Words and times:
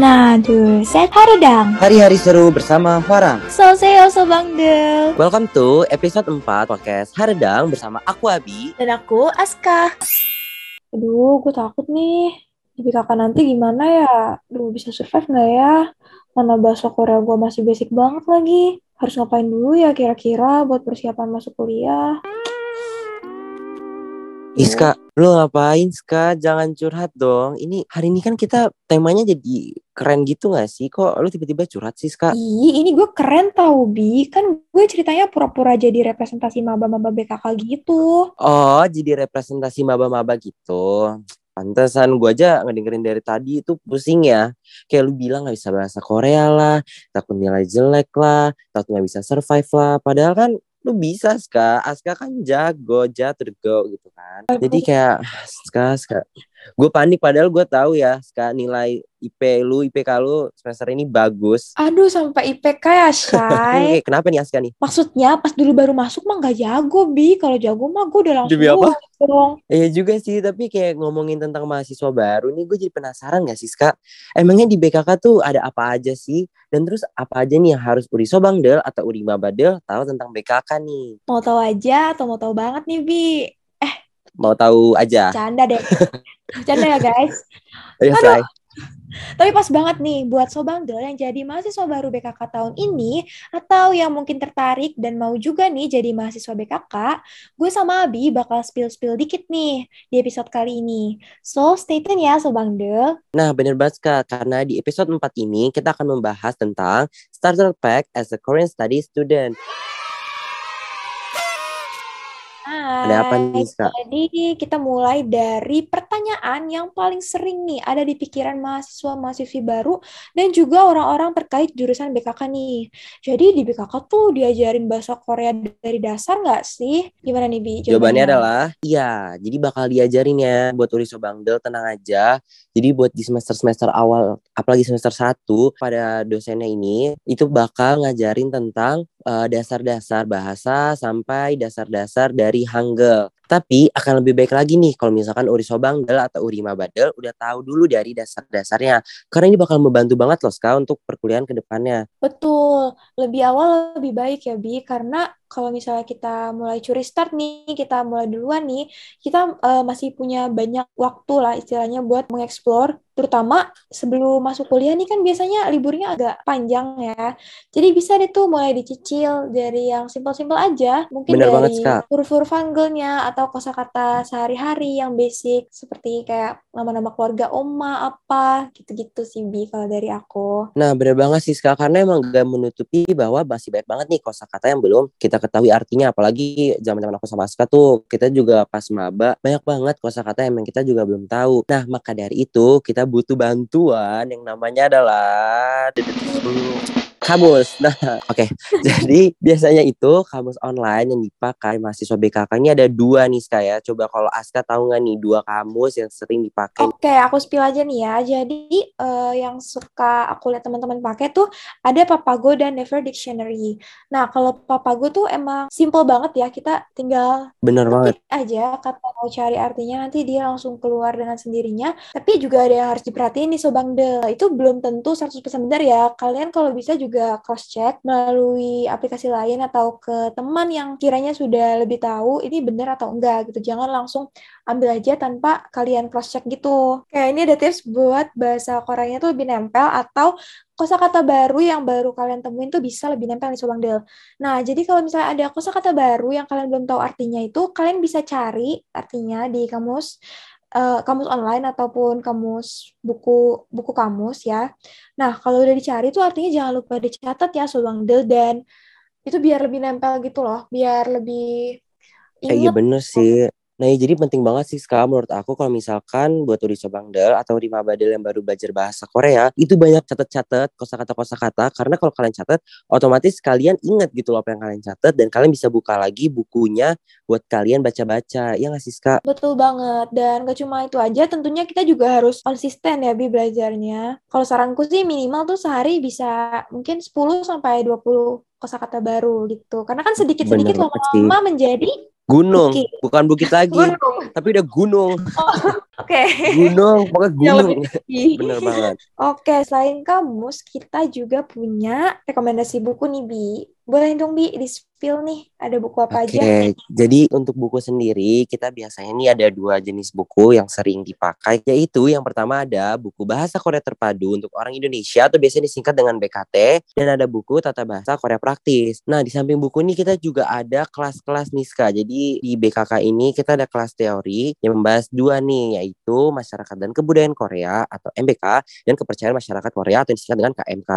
Another 0.00 0.80
set 0.80 1.12
haredang. 1.12 1.76
Hari-hari 1.76 2.16
seru 2.16 2.48
bersama 2.48 3.04
Farah. 3.04 3.36
So 3.52 3.76
say 3.76 4.00
also 4.00 4.24
Bang 4.24 4.56
Del. 4.56 5.12
Welcome 5.20 5.44
to 5.52 5.84
episode 5.92 6.24
4 6.24 6.40
podcast 6.40 7.12
Haredang 7.12 7.68
bersama 7.68 8.00
aku 8.08 8.32
Abi. 8.32 8.72
Dan 8.80 8.96
aku 8.96 9.28
Aska. 9.36 9.92
Aduh, 10.96 11.44
gue 11.44 11.52
takut 11.52 11.84
nih. 11.92 12.32
Di 12.80 12.88
kakak 12.88 13.12
nanti 13.12 13.44
gimana 13.44 13.84
ya? 13.84 14.16
Duh, 14.48 14.72
bisa 14.72 14.88
survive 14.88 15.28
nggak 15.28 15.48
ya? 15.52 15.92
Mana 16.32 16.56
bahasa 16.56 16.88
Korea 16.88 17.20
gue 17.20 17.36
masih 17.36 17.60
basic 17.68 17.92
banget 17.92 18.24
lagi. 18.24 18.80
Harus 18.96 19.20
ngapain 19.20 19.44
dulu 19.44 19.76
ya 19.76 19.92
kira-kira 19.92 20.64
buat 20.64 20.80
persiapan 20.80 21.28
masuk 21.28 21.52
kuliah? 21.60 22.24
Iska, 24.58 24.98
lu 25.14 25.30
ngapain 25.30 25.94
Ska? 25.94 26.34
Jangan 26.34 26.74
curhat 26.74 27.14
dong. 27.14 27.54
Ini 27.54 27.86
hari 27.86 28.10
ini 28.10 28.18
kan 28.18 28.34
kita 28.34 28.74
temanya 28.90 29.22
jadi 29.22 29.78
keren 29.94 30.26
gitu 30.26 30.50
gak 30.58 30.66
sih? 30.66 30.90
Kok 30.90 31.22
lu 31.22 31.30
tiba-tiba 31.30 31.70
curhat 31.70 31.94
sih 32.02 32.10
Ska? 32.10 32.34
Ih, 32.34 32.82
ini 32.82 32.90
gue 32.90 33.06
keren 33.14 33.54
tau, 33.54 33.86
Bi. 33.86 34.26
Kan 34.26 34.58
gue 34.58 34.84
ceritanya 34.90 35.30
pura-pura 35.30 35.78
jadi 35.78 36.10
representasi 36.10 36.66
maba-maba 36.66 37.14
BKK 37.14 37.46
gitu. 37.62 38.34
Oh, 38.34 38.84
jadi 38.90 39.22
representasi 39.22 39.86
maba-maba 39.86 40.34
gitu. 40.34 41.14
Pantesan 41.54 42.18
gue 42.18 42.30
aja 42.34 42.66
ngedengerin 42.66 43.06
dari 43.06 43.22
tadi 43.22 43.62
itu 43.62 43.78
pusing 43.86 44.26
ya. 44.26 44.50
Kayak 44.90 45.02
lu 45.06 45.12
bilang 45.14 45.46
gak 45.46 45.54
bisa 45.54 45.70
bahasa 45.70 46.02
Korea 46.02 46.50
lah, 46.50 46.82
takut 47.14 47.38
nilai 47.38 47.62
jelek 47.70 48.10
lah, 48.18 48.50
takut 48.74 48.98
gak 48.98 49.06
bisa 49.06 49.22
survive 49.22 49.70
lah. 49.78 50.02
Padahal 50.02 50.34
kan 50.34 50.50
lu 50.80 50.96
bisa 50.96 51.36
Ska 51.36 51.84
Aska 51.84 52.16
kan 52.16 52.30
jago 52.40 53.04
jatuh 53.04 53.52
go 53.60 53.84
gitu 53.88 54.08
kan. 54.16 54.48
Jadi 54.48 54.78
kayak 54.80 55.20
Ska 55.44 55.96
Ska 56.00 56.24
gue 56.76 56.88
panik 56.92 57.18
padahal 57.20 57.48
gue 57.48 57.64
tahu 57.64 57.96
ya 57.96 58.20
Ska 58.20 58.52
nilai 58.52 59.00
IP 59.20 59.40
lu 59.60 59.84
IPK 59.84 60.10
lu 60.20 60.48
semester 60.56 60.88
ini 60.88 61.04
bagus 61.04 61.76
aduh 61.76 62.08
sampai 62.08 62.56
IPK 62.56 62.84
ya 62.88 63.10
Shay 63.20 64.00
kenapa 64.00 64.32
nih 64.32 64.40
Aska 64.40 64.58
nih 64.58 64.72
maksudnya 64.80 65.36
pas 65.36 65.52
dulu 65.52 65.76
baru 65.76 65.92
masuk 65.92 66.24
mah 66.24 66.40
gak 66.40 66.56
jago 66.56 67.08
bi 67.12 67.36
kalau 67.36 67.60
jago 67.60 67.84
mah 67.92 68.08
gue 68.08 68.20
udah 68.28 68.34
langsung 68.44 68.56
Demi 68.56 68.66
apa? 68.68 68.96
dong 69.20 69.60
Iya 69.68 69.92
juga 69.92 70.16
sih, 70.16 70.40
tapi 70.40 70.72
kayak 70.72 70.96
ngomongin 70.96 71.36
tentang 71.36 71.68
mahasiswa 71.68 72.08
baru 72.08 72.50
nih, 72.56 72.64
gue 72.64 72.76
jadi 72.88 72.92
penasaran 72.92 73.44
gak 73.44 73.60
sih, 73.60 73.68
Ska? 73.68 73.92
Emangnya 74.32 74.64
di 74.64 74.80
BKK 74.80 75.08
tuh 75.20 75.44
ada 75.44 75.60
apa 75.60 75.92
aja 75.94 76.16
sih? 76.16 76.48
Dan 76.72 76.88
terus 76.88 77.04
apa 77.12 77.44
aja 77.44 77.60
nih 77.60 77.76
yang 77.76 77.82
harus 77.84 78.08
Uri 78.08 78.24
Sobangdel 78.24 78.80
atau 78.80 79.04
Uri 79.04 79.20
Mabadel 79.20 79.76
tahu 79.84 80.02
tentang 80.08 80.32
BKK 80.32 80.70
nih? 80.80 81.20
mau 81.28 81.38
tahu 81.38 81.58
aja 81.62 82.16
atau 82.16 82.24
mau 82.26 82.38
tahu 82.40 82.54
banget 82.56 82.82
nih 82.90 83.00
bi 83.04 83.24
Mau 84.36 84.54
tahu 84.54 84.94
aja? 84.98 85.30
canda 85.30 85.66
deh 85.66 85.82
canda 86.66 86.86
ya 86.86 86.98
guys 86.98 87.36
Ayo, 88.00 88.16
Aduh. 88.16 88.44
Tapi 89.10 89.50
pas 89.50 89.66
banget 89.66 89.96
nih 89.98 90.22
buat 90.30 90.48
Sobangdel 90.54 91.02
yang 91.02 91.18
jadi 91.18 91.42
mahasiswa 91.42 91.82
baru 91.82 92.14
BKK 92.14 92.38
tahun 92.38 92.72
ini 92.78 93.26
atau 93.50 93.90
yang 93.90 94.14
mungkin 94.14 94.38
tertarik 94.38 94.94
dan 94.94 95.18
mau 95.18 95.34
juga 95.34 95.66
nih 95.66 95.90
jadi 95.90 96.14
mahasiswa 96.14 96.54
BKK, 96.54 96.94
gue 97.58 97.70
sama 97.70 98.06
Abi 98.06 98.30
bakal 98.30 98.62
spill-spill 98.62 99.18
dikit 99.18 99.42
nih 99.50 99.90
di 100.08 100.16
episode 100.22 100.46
kali 100.48 100.78
ini. 100.78 101.18
So, 101.42 101.74
stay 101.74 101.98
tune 102.00 102.22
ya 102.22 102.38
Sobangdel. 102.38 103.18
Nah, 103.34 103.50
bener 103.50 103.74
banget, 103.74 103.98
Ska. 103.98 104.22
Karena 104.22 104.62
di 104.62 104.78
episode 104.78 105.10
4 105.10 105.18
ini 105.42 105.74
kita 105.74 105.90
akan 105.90 106.18
membahas 106.18 106.54
tentang 106.54 107.10
Starter 107.34 107.74
Pack 107.74 108.06
as 108.14 108.30
a 108.30 108.38
Korean 108.38 108.70
Study 108.70 109.02
Student. 109.02 109.58
Ada 112.90 113.14
apa 113.26 113.34
nih, 113.38 113.66
Ska? 113.66 113.86
Jadi 113.94 114.22
kita 114.58 114.76
mulai 114.76 115.22
dari 115.22 115.86
pertanyaan 115.86 116.66
yang 116.66 116.86
paling 116.90 117.22
sering 117.22 117.62
nih 117.64 117.80
ada 117.86 118.02
di 118.02 118.18
pikiran 118.18 118.58
mahasiswa-mahasiswi 118.58 119.60
baru 119.62 120.02
dan 120.34 120.50
juga 120.50 120.84
orang-orang 120.90 121.30
terkait 121.32 121.70
jurusan 121.72 122.10
BKK 122.10 122.50
nih. 122.50 122.90
Jadi 123.22 123.46
di 123.54 123.62
BKK 123.62 123.92
tuh 124.10 124.34
diajarin 124.34 124.90
bahasa 124.90 125.14
Korea 125.16 125.54
dari 125.54 126.02
dasar 126.02 126.42
nggak 126.42 126.62
sih? 126.66 127.06
Gimana 127.22 127.46
nih 127.46 127.60
Bi? 127.62 127.74
Jawabannya 127.86 128.24
adalah 128.26 128.62
iya. 128.82 129.34
Jadi 129.38 129.56
bakal 129.62 129.86
diajarin 129.86 130.38
ya 130.42 130.58
buat 130.74 130.90
Uri 130.90 131.06
Sobangdel 131.06 131.62
tenang 131.62 131.86
aja. 131.86 132.42
Jadi 132.70 132.88
buat 132.94 133.10
di 133.14 133.22
semester-semester 133.26 133.90
awal 133.90 134.38
apalagi 134.54 134.86
semester 134.86 135.10
1 135.10 135.74
pada 135.76 136.22
dosennya 136.22 136.68
ini 136.68 137.14
itu 137.26 137.46
bakal 137.50 138.04
ngajarin 138.04 138.48
tentang 138.52 139.06
eh, 139.26 139.46
dasar-dasar 139.50 140.24
bahasa 140.24 140.94
sampai 140.94 141.58
dasar-dasar 141.58 142.30
dari 142.30 142.62
Hangul. 142.80 143.28
Tapi 143.50 143.90
akan 143.90 144.22
lebih 144.22 144.38
baik 144.38 144.54
lagi 144.54 144.78
nih 144.78 144.94
kalau 144.94 145.10
misalkan 145.10 145.50
Uri 145.50 145.66
Sobangdel 145.66 146.22
atau 146.22 146.46
Uri 146.46 146.62
Mabadel 146.62 147.10
udah 147.18 147.34
tahu 147.34 147.66
dulu 147.66 147.90
dari 147.90 148.14
dasar-dasarnya. 148.14 149.02
Karena 149.26 149.50
ini 149.50 149.58
bakal 149.58 149.82
membantu 149.82 150.14
banget 150.14 150.38
loh 150.46 150.54
Ska 150.54 150.78
untuk 150.78 151.02
perkuliahan 151.02 151.42
ke 151.44 151.58
depannya. 151.58 152.06
Betul, 152.22 152.94
lebih 153.18 153.42
awal 153.42 153.98
lebih 153.98 154.14
baik 154.14 154.46
ya 154.46 154.54
Bi, 154.54 154.86
karena 154.86 155.34
kalau 155.50 155.74
misalnya 155.74 156.06
kita 156.06 156.54
mulai 156.54 156.78
curi 156.78 157.02
start 157.02 157.34
nih, 157.34 157.74
kita 157.74 158.06
mulai 158.06 158.30
duluan 158.30 158.62
nih, 158.70 158.86
kita 159.18 159.58
eh, 159.58 159.82
masih 159.82 160.14
punya 160.14 160.46
banyak 160.46 160.86
waktu 160.94 161.34
lah 161.42 161.58
istilahnya 161.58 162.06
buat 162.06 162.30
mengeksplor, 162.30 163.02
terutama 163.20 163.68
sebelum 163.92 164.40
masuk 164.40 164.72
kuliah 164.72 164.96
nih 164.96 165.04
kan 165.04 165.20
biasanya 165.20 165.68
liburnya 165.68 166.16
agak 166.16 166.40
panjang 166.48 166.96
ya. 167.12 167.36
Jadi 167.68 167.88
bisa 167.92 168.16
deh 168.16 168.32
tuh 168.32 168.48
mulai 168.48 168.72
dicicil 168.72 169.52
dari 169.52 169.92
yang 169.92 170.08
simpel-simpel 170.08 170.56
aja, 170.56 171.04
mungkin 171.12 171.36
Bener 171.36 171.52
dari 171.52 171.84
huruf-huruf 172.08 172.48
atau 172.50 173.44
kosakata 173.52 174.24
sehari-hari 174.24 175.02
yang 175.02 175.12
basic 175.12 175.68
seperti 175.68 176.24
kayak 176.24 176.64
nama-nama 176.72 177.10
keluarga 177.12 177.50
oma 177.50 178.08
apa 178.08 178.70
gitu-gitu 178.72 179.26
sih 179.26 179.44
Bi 179.44 179.66
kalau 179.68 179.90
dari 179.90 180.08
aku. 180.08 180.72
Nah, 180.78 180.94
bener 180.94 181.18
banget 181.18 181.44
sih 181.44 181.56
karena 181.60 182.06
emang 182.06 182.24
gak 182.24 182.46
menutupi 182.46 183.04
bahwa 183.12 183.42
masih 183.44 183.74
banyak 183.74 183.88
banget 183.90 184.06
nih 184.16 184.20
kosakata 184.22 184.70
yang 184.70 184.80
belum 184.80 185.10
kita 185.18 185.36
ketahui 185.36 185.68
artinya. 185.68 186.14
Apalagi 186.14 186.78
zaman-zaman 186.80 187.18
aku 187.18 187.26
sama 187.26 187.44
Ska 187.50 187.66
tuh, 187.66 188.06
kita 188.06 188.30
juga 188.30 188.62
pas 188.64 188.86
maba, 188.94 189.34
banyak 189.42 189.62
banget 189.66 189.96
kosakata 189.98 190.46
yang 190.46 190.54
emang 190.54 190.66
kita 190.66 190.86
juga 190.86 191.02
belum 191.02 191.26
tahu. 191.26 191.66
Nah, 191.66 191.82
maka 191.90 192.14
dari 192.14 192.46
itu 192.46 192.78
kita 192.80 193.02
butuh 193.10 193.34
bantuan 193.34 194.24
yang 194.30 194.46
namanya 194.46 194.86
adalah 194.86 195.90
kamus. 197.20 197.68
Nah, 197.80 197.96
oke. 198.28 198.44
Jadi 198.84 199.32
biasanya 199.40 199.80
itu 199.84 200.12
kamus 200.28 200.56
online 200.60 201.08
yang 201.16 201.22
dipakai 201.24 201.80
mahasiswa 201.80 202.12
BKK 202.16 202.50
ini 202.60 202.68
ada 202.72 202.86
dua 202.86 203.24
nih 203.24 203.40
Ska 203.40 203.60
ya. 203.60 203.76
Coba 203.80 204.08
kalau 204.12 204.28
Aska 204.30 204.60
tahu 204.60 204.92
nggak 204.92 205.00
nih 205.00 205.16
dua 205.16 205.40
kamus 205.44 205.96
yang 205.96 206.10
sering 206.12 206.44
dipakai? 206.44 206.84
Oke, 206.84 207.08
aku 207.08 207.40
spill 207.40 207.64
aja 207.64 207.80
nih 207.82 207.98
ya. 208.04 208.14
Jadi 208.20 208.92
eh, 208.94 209.32
yang 209.40 209.58
suka 209.60 210.28
aku 210.28 210.52
lihat 210.52 210.62
teman-teman 210.62 211.00
pakai 211.00 211.32
tuh 211.32 211.48
ada 211.80 212.04
Papago 212.04 212.52
dan 212.54 212.76
Never 212.76 213.00
Dictionary. 213.00 213.80
Nah, 214.12 214.28
kalau 214.28 214.56
Papago 214.60 215.08
tuh 215.10 215.26
emang 215.26 215.66
simple 215.72 216.04
banget 216.06 216.36
ya. 216.36 216.46
Kita 216.52 216.84
tinggal 216.92 217.52
Bener 217.64 217.88
banget. 217.88 218.20
ketik 218.20 218.28
aja 218.30 218.64
kata 218.78 219.06
mau 219.16 219.28
cari 219.28 219.56
artinya 219.58 220.06
nanti 220.06 220.22
dia 220.22 220.46
langsung 220.46 220.78
keluar 220.78 221.16
dengan 221.16 221.34
sendirinya. 221.36 221.92
Tapi 222.14 222.38
juga 222.38 222.64
ada 222.68 222.74
yang 222.76 222.88
harus 222.96 223.04
diperhatiin 223.04 223.56
nih 223.56 223.60
Sobang 223.60 223.98
Del. 223.98 224.22
Itu 224.30 224.52
belum 224.52 224.78
tentu 224.84 225.16
100% 225.16 225.42
benar 225.66 225.80
ya. 225.82 226.02
Kalian 226.14 226.54
kalau 226.54 226.70
bisa 226.76 226.94
juga 226.94 227.09
cross 227.42 227.66
check 227.66 227.98
melalui 228.06 228.86
aplikasi 228.86 229.26
lain 229.26 229.58
atau 229.66 229.98
ke 229.98 230.30
teman 230.38 230.70
yang 230.70 230.94
kiranya 231.00 231.34
sudah 231.34 231.82
lebih 231.82 231.98
tahu 231.98 232.38
ini 232.46 232.62
benar 232.62 232.94
atau 232.94 233.10
enggak 233.10 233.50
gitu. 233.50 233.74
Jangan 233.74 233.90
langsung 233.90 234.30
ambil 234.68 234.94
aja 234.94 235.18
tanpa 235.18 235.66
kalian 235.74 236.06
cross 236.06 236.30
check 236.30 236.46
gitu. 236.46 237.02
Kayak 237.10 237.28
ini 237.34 237.40
ada 237.46 237.56
tips 237.58 237.82
buat 237.88 238.30
bahasa 238.38 238.78
Koreanya 238.86 239.18
tuh 239.18 239.34
lebih 239.34 239.50
nempel 239.50 239.86
atau 239.86 240.38
kosakata 240.80 241.20
baru 241.20 241.60
yang 241.60 241.84
baru 241.84 242.16
kalian 242.16 242.40
temuin 242.40 242.72
tuh 242.72 242.80
bisa 242.80 243.12
lebih 243.12 243.28
nempel 243.28 243.52
nih 243.52 243.60
Sobat 243.60 243.84
Del. 243.84 244.00
Nah, 244.40 244.64
jadi 244.64 244.80
kalau 244.88 245.04
misalnya 245.04 245.28
ada 245.36 245.46
kosakata 245.52 245.92
baru 245.92 246.32
yang 246.32 246.46
kalian 246.48 246.72
belum 246.72 246.84
tahu 246.88 247.00
artinya 247.04 247.40
itu, 247.44 247.68
kalian 247.76 248.00
bisa 248.00 248.24
cari 248.24 248.80
artinya 248.96 249.44
di 249.52 249.68
kamus 249.68 250.16
eh, 250.76 250.98
kamus 251.06 251.28
online 251.34 251.64
ataupun 251.70 252.14
kamus 252.26 252.68
buku 253.06 253.30
buku 253.76 253.92
kamus 254.00 254.38
ya. 254.50 254.56
Nah, 255.20 255.30
kalau 255.42 255.58
udah 255.64 255.74
dicari 255.80 256.06
tuh 256.14 256.22
artinya 256.28 256.50
jangan 256.56 256.72
lupa 256.78 256.94
dicatat 257.04 257.50
ya 257.58 257.64
Sobat 257.72 257.96
Del 258.08 258.22
dan 258.32 258.56
itu 259.26 259.38
biar 259.46 259.60
lebih 259.66 259.80
nempel 259.84 260.12
gitu 260.26 260.40
loh, 260.46 260.60
biar 260.74 261.04
lebih 261.16 261.40
Eh, 262.50 262.56
iya 262.60 262.68
inget 262.68 262.74
bener 262.76 263.00
sih. 263.12 263.30
Nah, 263.80 263.88
ya, 263.88 263.96
jadi 263.96 264.12
penting 264.12 264.44
banget 264.44 264.76
sih 264.76 264.76
sekarang 264.76 265.08
menurut 265.08 265.32
aku 265.32 265.56
kalau 265.56 265.72
misalkan 265.72 266.44
buat 266.44 266.60
Uri 266.60 266.76
Sobangdel 266.76 267.32
atau 267.32 267.56
Uri 267.56 267.72
Mabadel 267.72 268.12
yang 268.12 268.20
baru 268.20 268.44
belajar 268.44 268.68
bahasa 268.76 269.08
Korea, 269.08 269.48
itu 269.56 269.72
banyak 269.72 270.04
catat-catat 270.04 270.76
kosakata-kosakata 270.76 271.72
karena 271.72 271.96
kalau 271.96 272.12
kalian 272.12 272.36
catat, 272.36 272.60
otomatis 272.92 273.40
kalian 273.40 273.80
ingat 273.80 274.12
gitu 274.12 274.36
loh 274.36 274.44
apa 274.44 274.52
yang 274.52 274.60
kalian 274.60 274.84
catat 274.84 275.16
dan 275.16 275.32
kalian 275.32 275.48
bisa 275.48 275.72
buka 275.72 275.96
lagi 275.96 276.28
bukunya 276.28 276.92
buat 277.24 277.40
kalian 277.48 277.80
baca-baca. 277.80 278.52
Ya 278.60 278.68
nggak 278.68 278.84
sih, 278.84 278.92
Ska? 278.92 279.24
Betul 279.24 279.56
banget. 279.56 280.12
Dan 280.12 280.44
gak 280.44 280.60
cuma 280.60 280.84
itu 280.84 281.00
aja, 281.00 281.24
tentunya 281.24 281.64
kita 281.64 281.80
juga 281.80 282.20
harus 282.20 282.44
konsisten 282.44 283.00
ya 283.00 283.16
Bi 283.16 283.32
belajarnya. 283.32 284.20
Kalau 284.28 284.44
saranku 284.44 284.84
sih 284.84 285.08
minimal 285.08 285.48
tuh 285.48 285.56
sehari 285.56 286.04
bisa 286.04 286.68
mungkin 286.68 287.00
10 287.00 287.48
sampai 287.48 287.80
20 287.80 288.44
kosakata 288.60 289.00
baru 289.00 289.48
gitu. 289.48 289.88
Karena 289.88 290.04
kan 290.04 290.12
sedikit-sedikit 290.12 290.76
lama-lama 290.76 291.48
menjadi 291.48 292.09
Gunung, 292.30 292.70
Bukit. 292.70 292.88
bukan 293.02 293.22
bukit 293.26 293.50
lagi, 293.50 293.74
gunung. 293.74 294.16
tapi 294.30 294.46
udah 294.54 294.66
gunung. 294.70 295.12
Oke. 295.98 296.22
Gunung, 296.54 297.10
pokoknya 297.10 297.30
Yang 297.34 297.42
gunung. 297.42 297.70
Bener 298.38 298.58
banget. 298.62 298.94
Oke, 299.18 299.56
selain 299.66 299.98
kamus, 300.06 300.62
kita 300.62 301.10
juga 301.10 301.42
punya 301.42 302.22
rekomendasi 302.24 302.78
buku 302.78 303.10
nih, 303.10 303.24
Bi. 303.26 303.48
Boleh 303.82 304.14
dong, 304.14 304.38
Bi, 304.38 304.54
di-spill 305.00 305.24
nih, 305.24 305.40
ada 305.56 305.76
buku 305.80 305.98
apa 306.04 306.28
Oke, 306.28 306.36
aja? 306.36 306.76
jadi 306.92 307.20
untuk 307.32 307.56
buku 307.56 307.80
sendiri 307.80 308.44
kita 308.44 308.68
biasanya 308.68 309.10
ini 309.16 309.24
ada 309.32 309.48
dua 309.48 309.80
jenis 309.80 310.12
buku 310.12 310.60
yang 310.60 310.68
sering 310.68 311.00
dipakai, 311.00 311.64
yaitu 311.64 312.12
yang 312.12 312.20
pertama 312.20 312.68
ada 312.68 313.00
buku 313.00 313.24
Bahasa 313.24 313.56
Korea 313.56 313.80
Terpadu 313.80 314.36
untuk 314.36 314.52
orang 314.52 314.76
Indonesia 314.76 315.24
atau 315.24 315.40
biasanya 315.40 315.64
disingkat 315.64 315.96
dengan 315.96 316.20
BKT 316.20 316.84
dan 317.00 317.16
ada 317.16 317.24
buku 317.24 317.64
Tata 317.64 317.88
Bahasa 317.88 318.20
Korea 318.20 318.36
Praktis. 318.36 319.00
Nah, 319.08 319.24
di 319.24 319.32
samping 319.32 319.56
buku 319.56 319.80
ini 319.80 319.96
kita 319.96 320.20
juga 320.20 320.44
ada 320.52 320.84
kelas-kelas 320.84 321.56
Niska. 321.56 321.88
Jadi 321.96 322.44
di 322.44 322.52
BKK 322.60 323.00
ini 323.00 323.32
kita 323.32 323.56
ada 323.56 323.64
kelas 323.64 323.96
teori 323.96 324.52
yang 324.60 324.76
membahas 324.76 325.08
dua 325.08 325.40
nih, 325.40 325.80
yaitu 325.80 326.28
Masyarakat 326.28 326.76
dan 326.76 326.92
Kebudayaan 326.92 327.32
Korea 327.32 327.88
atau 327.88 328.12
MBK 328.12 328.44
dan 328.84 328.94
Kepercayaan 329.00 329.32
Masyarakat 329.32 329.72
Korea 329.72 330.04
atau 330.04 330.12
disingkat 330.12 330.36
dengan 330.44 330.52
KMK. 330.52 330.92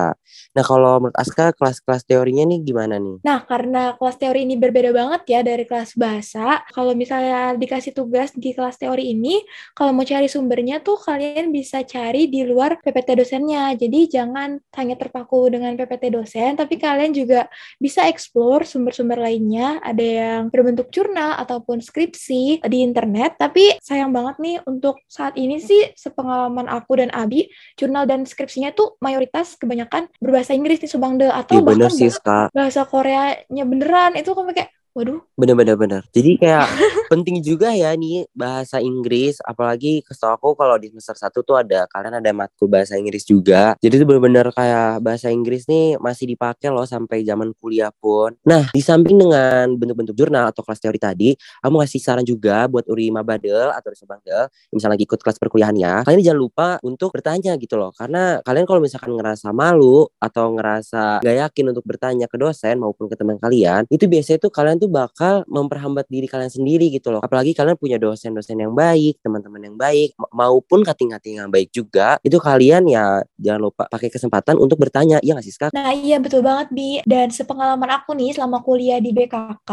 Nah, 0.60 0.64
kalau 0.68 1.00
menurut 1.00 1.16
Aska 1.16 1.56
kelas-kelas 1.56 2.04
teorinya 2.04 2.44
nih 2.44 2.60
gimana 2.68 3.00
nih? 3.00 3.24
Nah, 3.24 3.40
karena 3.48 3.93
kelas 3.98 4.18
teori 4.18 4.46
ini 4.46 4.56
berbeda 4.60 4.92
banget 4.94 5.22
ya 5.30 5.40
dari 5.42 5.64
kelas 5.64 5.96
bahasa, 5.98 6.62
kalau 6.72 6.94
misalnya 6.94 7.56
dikasih 7.58 7.94
tugas 7.96 8.34
di 8.34 8.52
kelas 8.52 8.78
teori 8.78 9.14
ini, 9.14 9.42
kalau 9.78 9.96
mau 9.96 10.06
cari 10.06 10.28
sumbernya 10.28 10.82
tuh 10.82 10.98
kalian 11.00 11.50
bisa 11.54 11.82
cari 11.86 12.28
di 12.28 12.44
luar 12.44 12.82
PPT 12.82 13.20
dosennya. 13.20 13.74
Jadi 13.78 14.10
jangan 14.10 14.58
hanya 14.78 14.96
terpaku 14.98 15.50
dengan 15.54 15.74
PPT 15.78 16.14
dosen, 16.14 16.58
tapi 16.58 16.78
kalian 16.78 17.14
juga 17.14 17.48
bisa 17.78 18.06
explore 18.10 18.66
sumber-sumber 18.66 19.18
lainnya. 19.22 19.80
Ada 19.82 20.06
yang 20.06 20.42
berbentuk 20.50 20.90
jurnal 20.90 21.38
ataupun 21.40 21.80
skripsi 21.80 22.64
di 22.66 22.78
internet. 22.84 23.38
Tapi 23.40 23.80
sayang 23.80 24.12
banget 24.12 24.36
nih 24.42 24.58
untuk 24.68 25.00
saat 25.10 25.38
ini 25.40 25.58
sih 25.62 25.94
sepengalaman 25.96 26.68
aku 26.68 27.00
dan 27.00 27.10
Abi, 27.14 27.50
jurnal 27.80 28.10
dan 28.10 28.26
skripsinya 28.26 28.74
tuh 28.74 28.98
mayoritas 29.00 29.56
kebanyakan 29.58 30.10
berbahasa 30.18 30.58
Inggris 30.58 30.82
nih 30.82 30.92
Subangde 30.92 31.28
atau 31.30 31.62
bener 31.62 31.90
bahkan 31.90 31.98
sih, 31.98 32.10
bahasa 32.52 32.82
Koreanya 32.88 33.64
beneran 33.84 34.12
itu 34.16 34.32
kan 34.32 34.44
kayak 34.56 34.72
waduh 34.96 35.20
Bener-bener 35.36 35.76
bener. 35.76 36.02
Jadi 36.16 36.40
kayak 36.40 36.66
penting 37.10 37.44
juga 37.44 37.74
ya 37.74 37.92
nih 37.98 38.28
bahasa 38.36 38.80
Inggris. 38.80 39.40
Apalagi 39.44 40.04
kesel 40.06 40.36
aku 40.36 40.54
kalau 40.54 40.78
di 40.80 40.92
semester 40.94 41.16
1 41.18 41.44
tuh 41.44 41.56
ada 41.60 41.86
kalian 41.90 42.20
ada 42.20 42.32
matkul 42.32 42.70
bahasa 42.70 42.96
Inggris 42.96 43.26
juga. 43.28 43.76
Jadi 43.82 44.02
itu 44.02 44.06
bener-bener 44.06 44.50
kayak 44.54 45.04
bahasa 45.04 45.28
Inggris 45.34 45.68
nih 45.68 46.00
masih 46.00 46.30
dipakai 46.30 46.72
loh 46.72 46.88
sampai 46.88 47.26
zaman 47.28 47.52
kuliah 47.60 47.92
pun. 47.92 48.36
Nah 48.48 48.72
di 48.72 48.82
samping 48.82 49.20
dengan 49.20 49.76
bentuk-bentuk 49.76 50.16
jurnal 50.16 50.50
atau 50.50 50.64
kelas 50.64 50.80
teori 50.80 51.00
tadi, 51.02 51.30
kamu 51.60 51.76
ngasih 51.84 52.00
saran 52.00 52.26
juga 52.26 52.66
buat 52.72 52.88
Uri 52.88 53.12
Mabadel 53.12 53.74
atau 53.74 53.92
Uri 53.92 53.98
Sobangdel 54.00 54.48
yang 54.48 54.76
misalnya 54.80 54.96
lagi 54.96 55.06
ikut 55.10 55.20
kelas 55.20 55.38
perkuliahannya. 55.42 56.08
Kalian 56.08 56.22
jangan 56.24 56.40
lupa 56.40 56.68
untuk 56.86 57.12
bertanya 57.12 57.58
gitu 57.60 57.76
loh. 57.76 57.92
Karena 57.92 58.40
kalian 58.46 58.64
kalau 58.64 58.80
misalkan 58.80 59.12
ngerasa 59.18 59.52
malu 59.52 60.08
atau 60.22 60.56
ngerasa 60.56 61.26
gak 61.26 61.38
yakin 61.50 61.66
untuk 61.76 61.84
bertanya 61.84 62.32
ke 62.32 62.40
dosen 62.40 62.80
maupun 62.80 63.12
ke 63.12 63.16
teman 63.20 63.36
kalian, 63.42 63.84
itu 63.92 64.08
biasanya 64.08 64.40
tuh 64.40 64.52
kalian 64.54 64.78
tuh 64.80 64.88
bakal 64.88 65.44
memperhambat 65.50 66.08
diri 66.08 66.30
kalian 66.30 66.52
sendiri 66.54 66.94
gitu 66.94 67.03
loh. 67.10 67.22
Apalagi 67.24 67.52
kalian 67.52 67.76
punya 67.76 67.98
dosen-dosen 67.98 68.56
yang 68.60 68.72
baik, 68.72 69.20
teman-teman 69.20 69.62
yang 69.72 69.78
baik, 69.80 70.16
ma- 70.16 70.48
maupun 70.48 70.86
kating-kating 70.86 71.42
yang 71.42 71.50
baik 71.50 71.74
juga. 71.74 72.22
Itu 72.22 72.38
kalian 72.40 72.86
ya 72.88 73.26
jangan 73.40 73.62
lupa 73.72 73.84
pakai 73.90 74.08
kesempatan 74.14 74.56
untuk 74.60 74.80
bertanya. 74.80 75.20
Iya 75.20 75.36
nggak 75.36 75.46
sih, 75.48 75.56
Ska? 75.56 75.68
Nah, 75.74 75.92
iya 75.92 76.22
betul 76.22 76.46
banget, 76.46 76.70
Bi. 76.72 77.02
Dan 77.04 77.34
sepengalaman 77.34 77.90
aku 78.00 78.14
nih 78.14 78.36
selama 78.38 78.62
kuliah 78.62 79.02
di 79.02 79.12
BKK, 79.12 79.72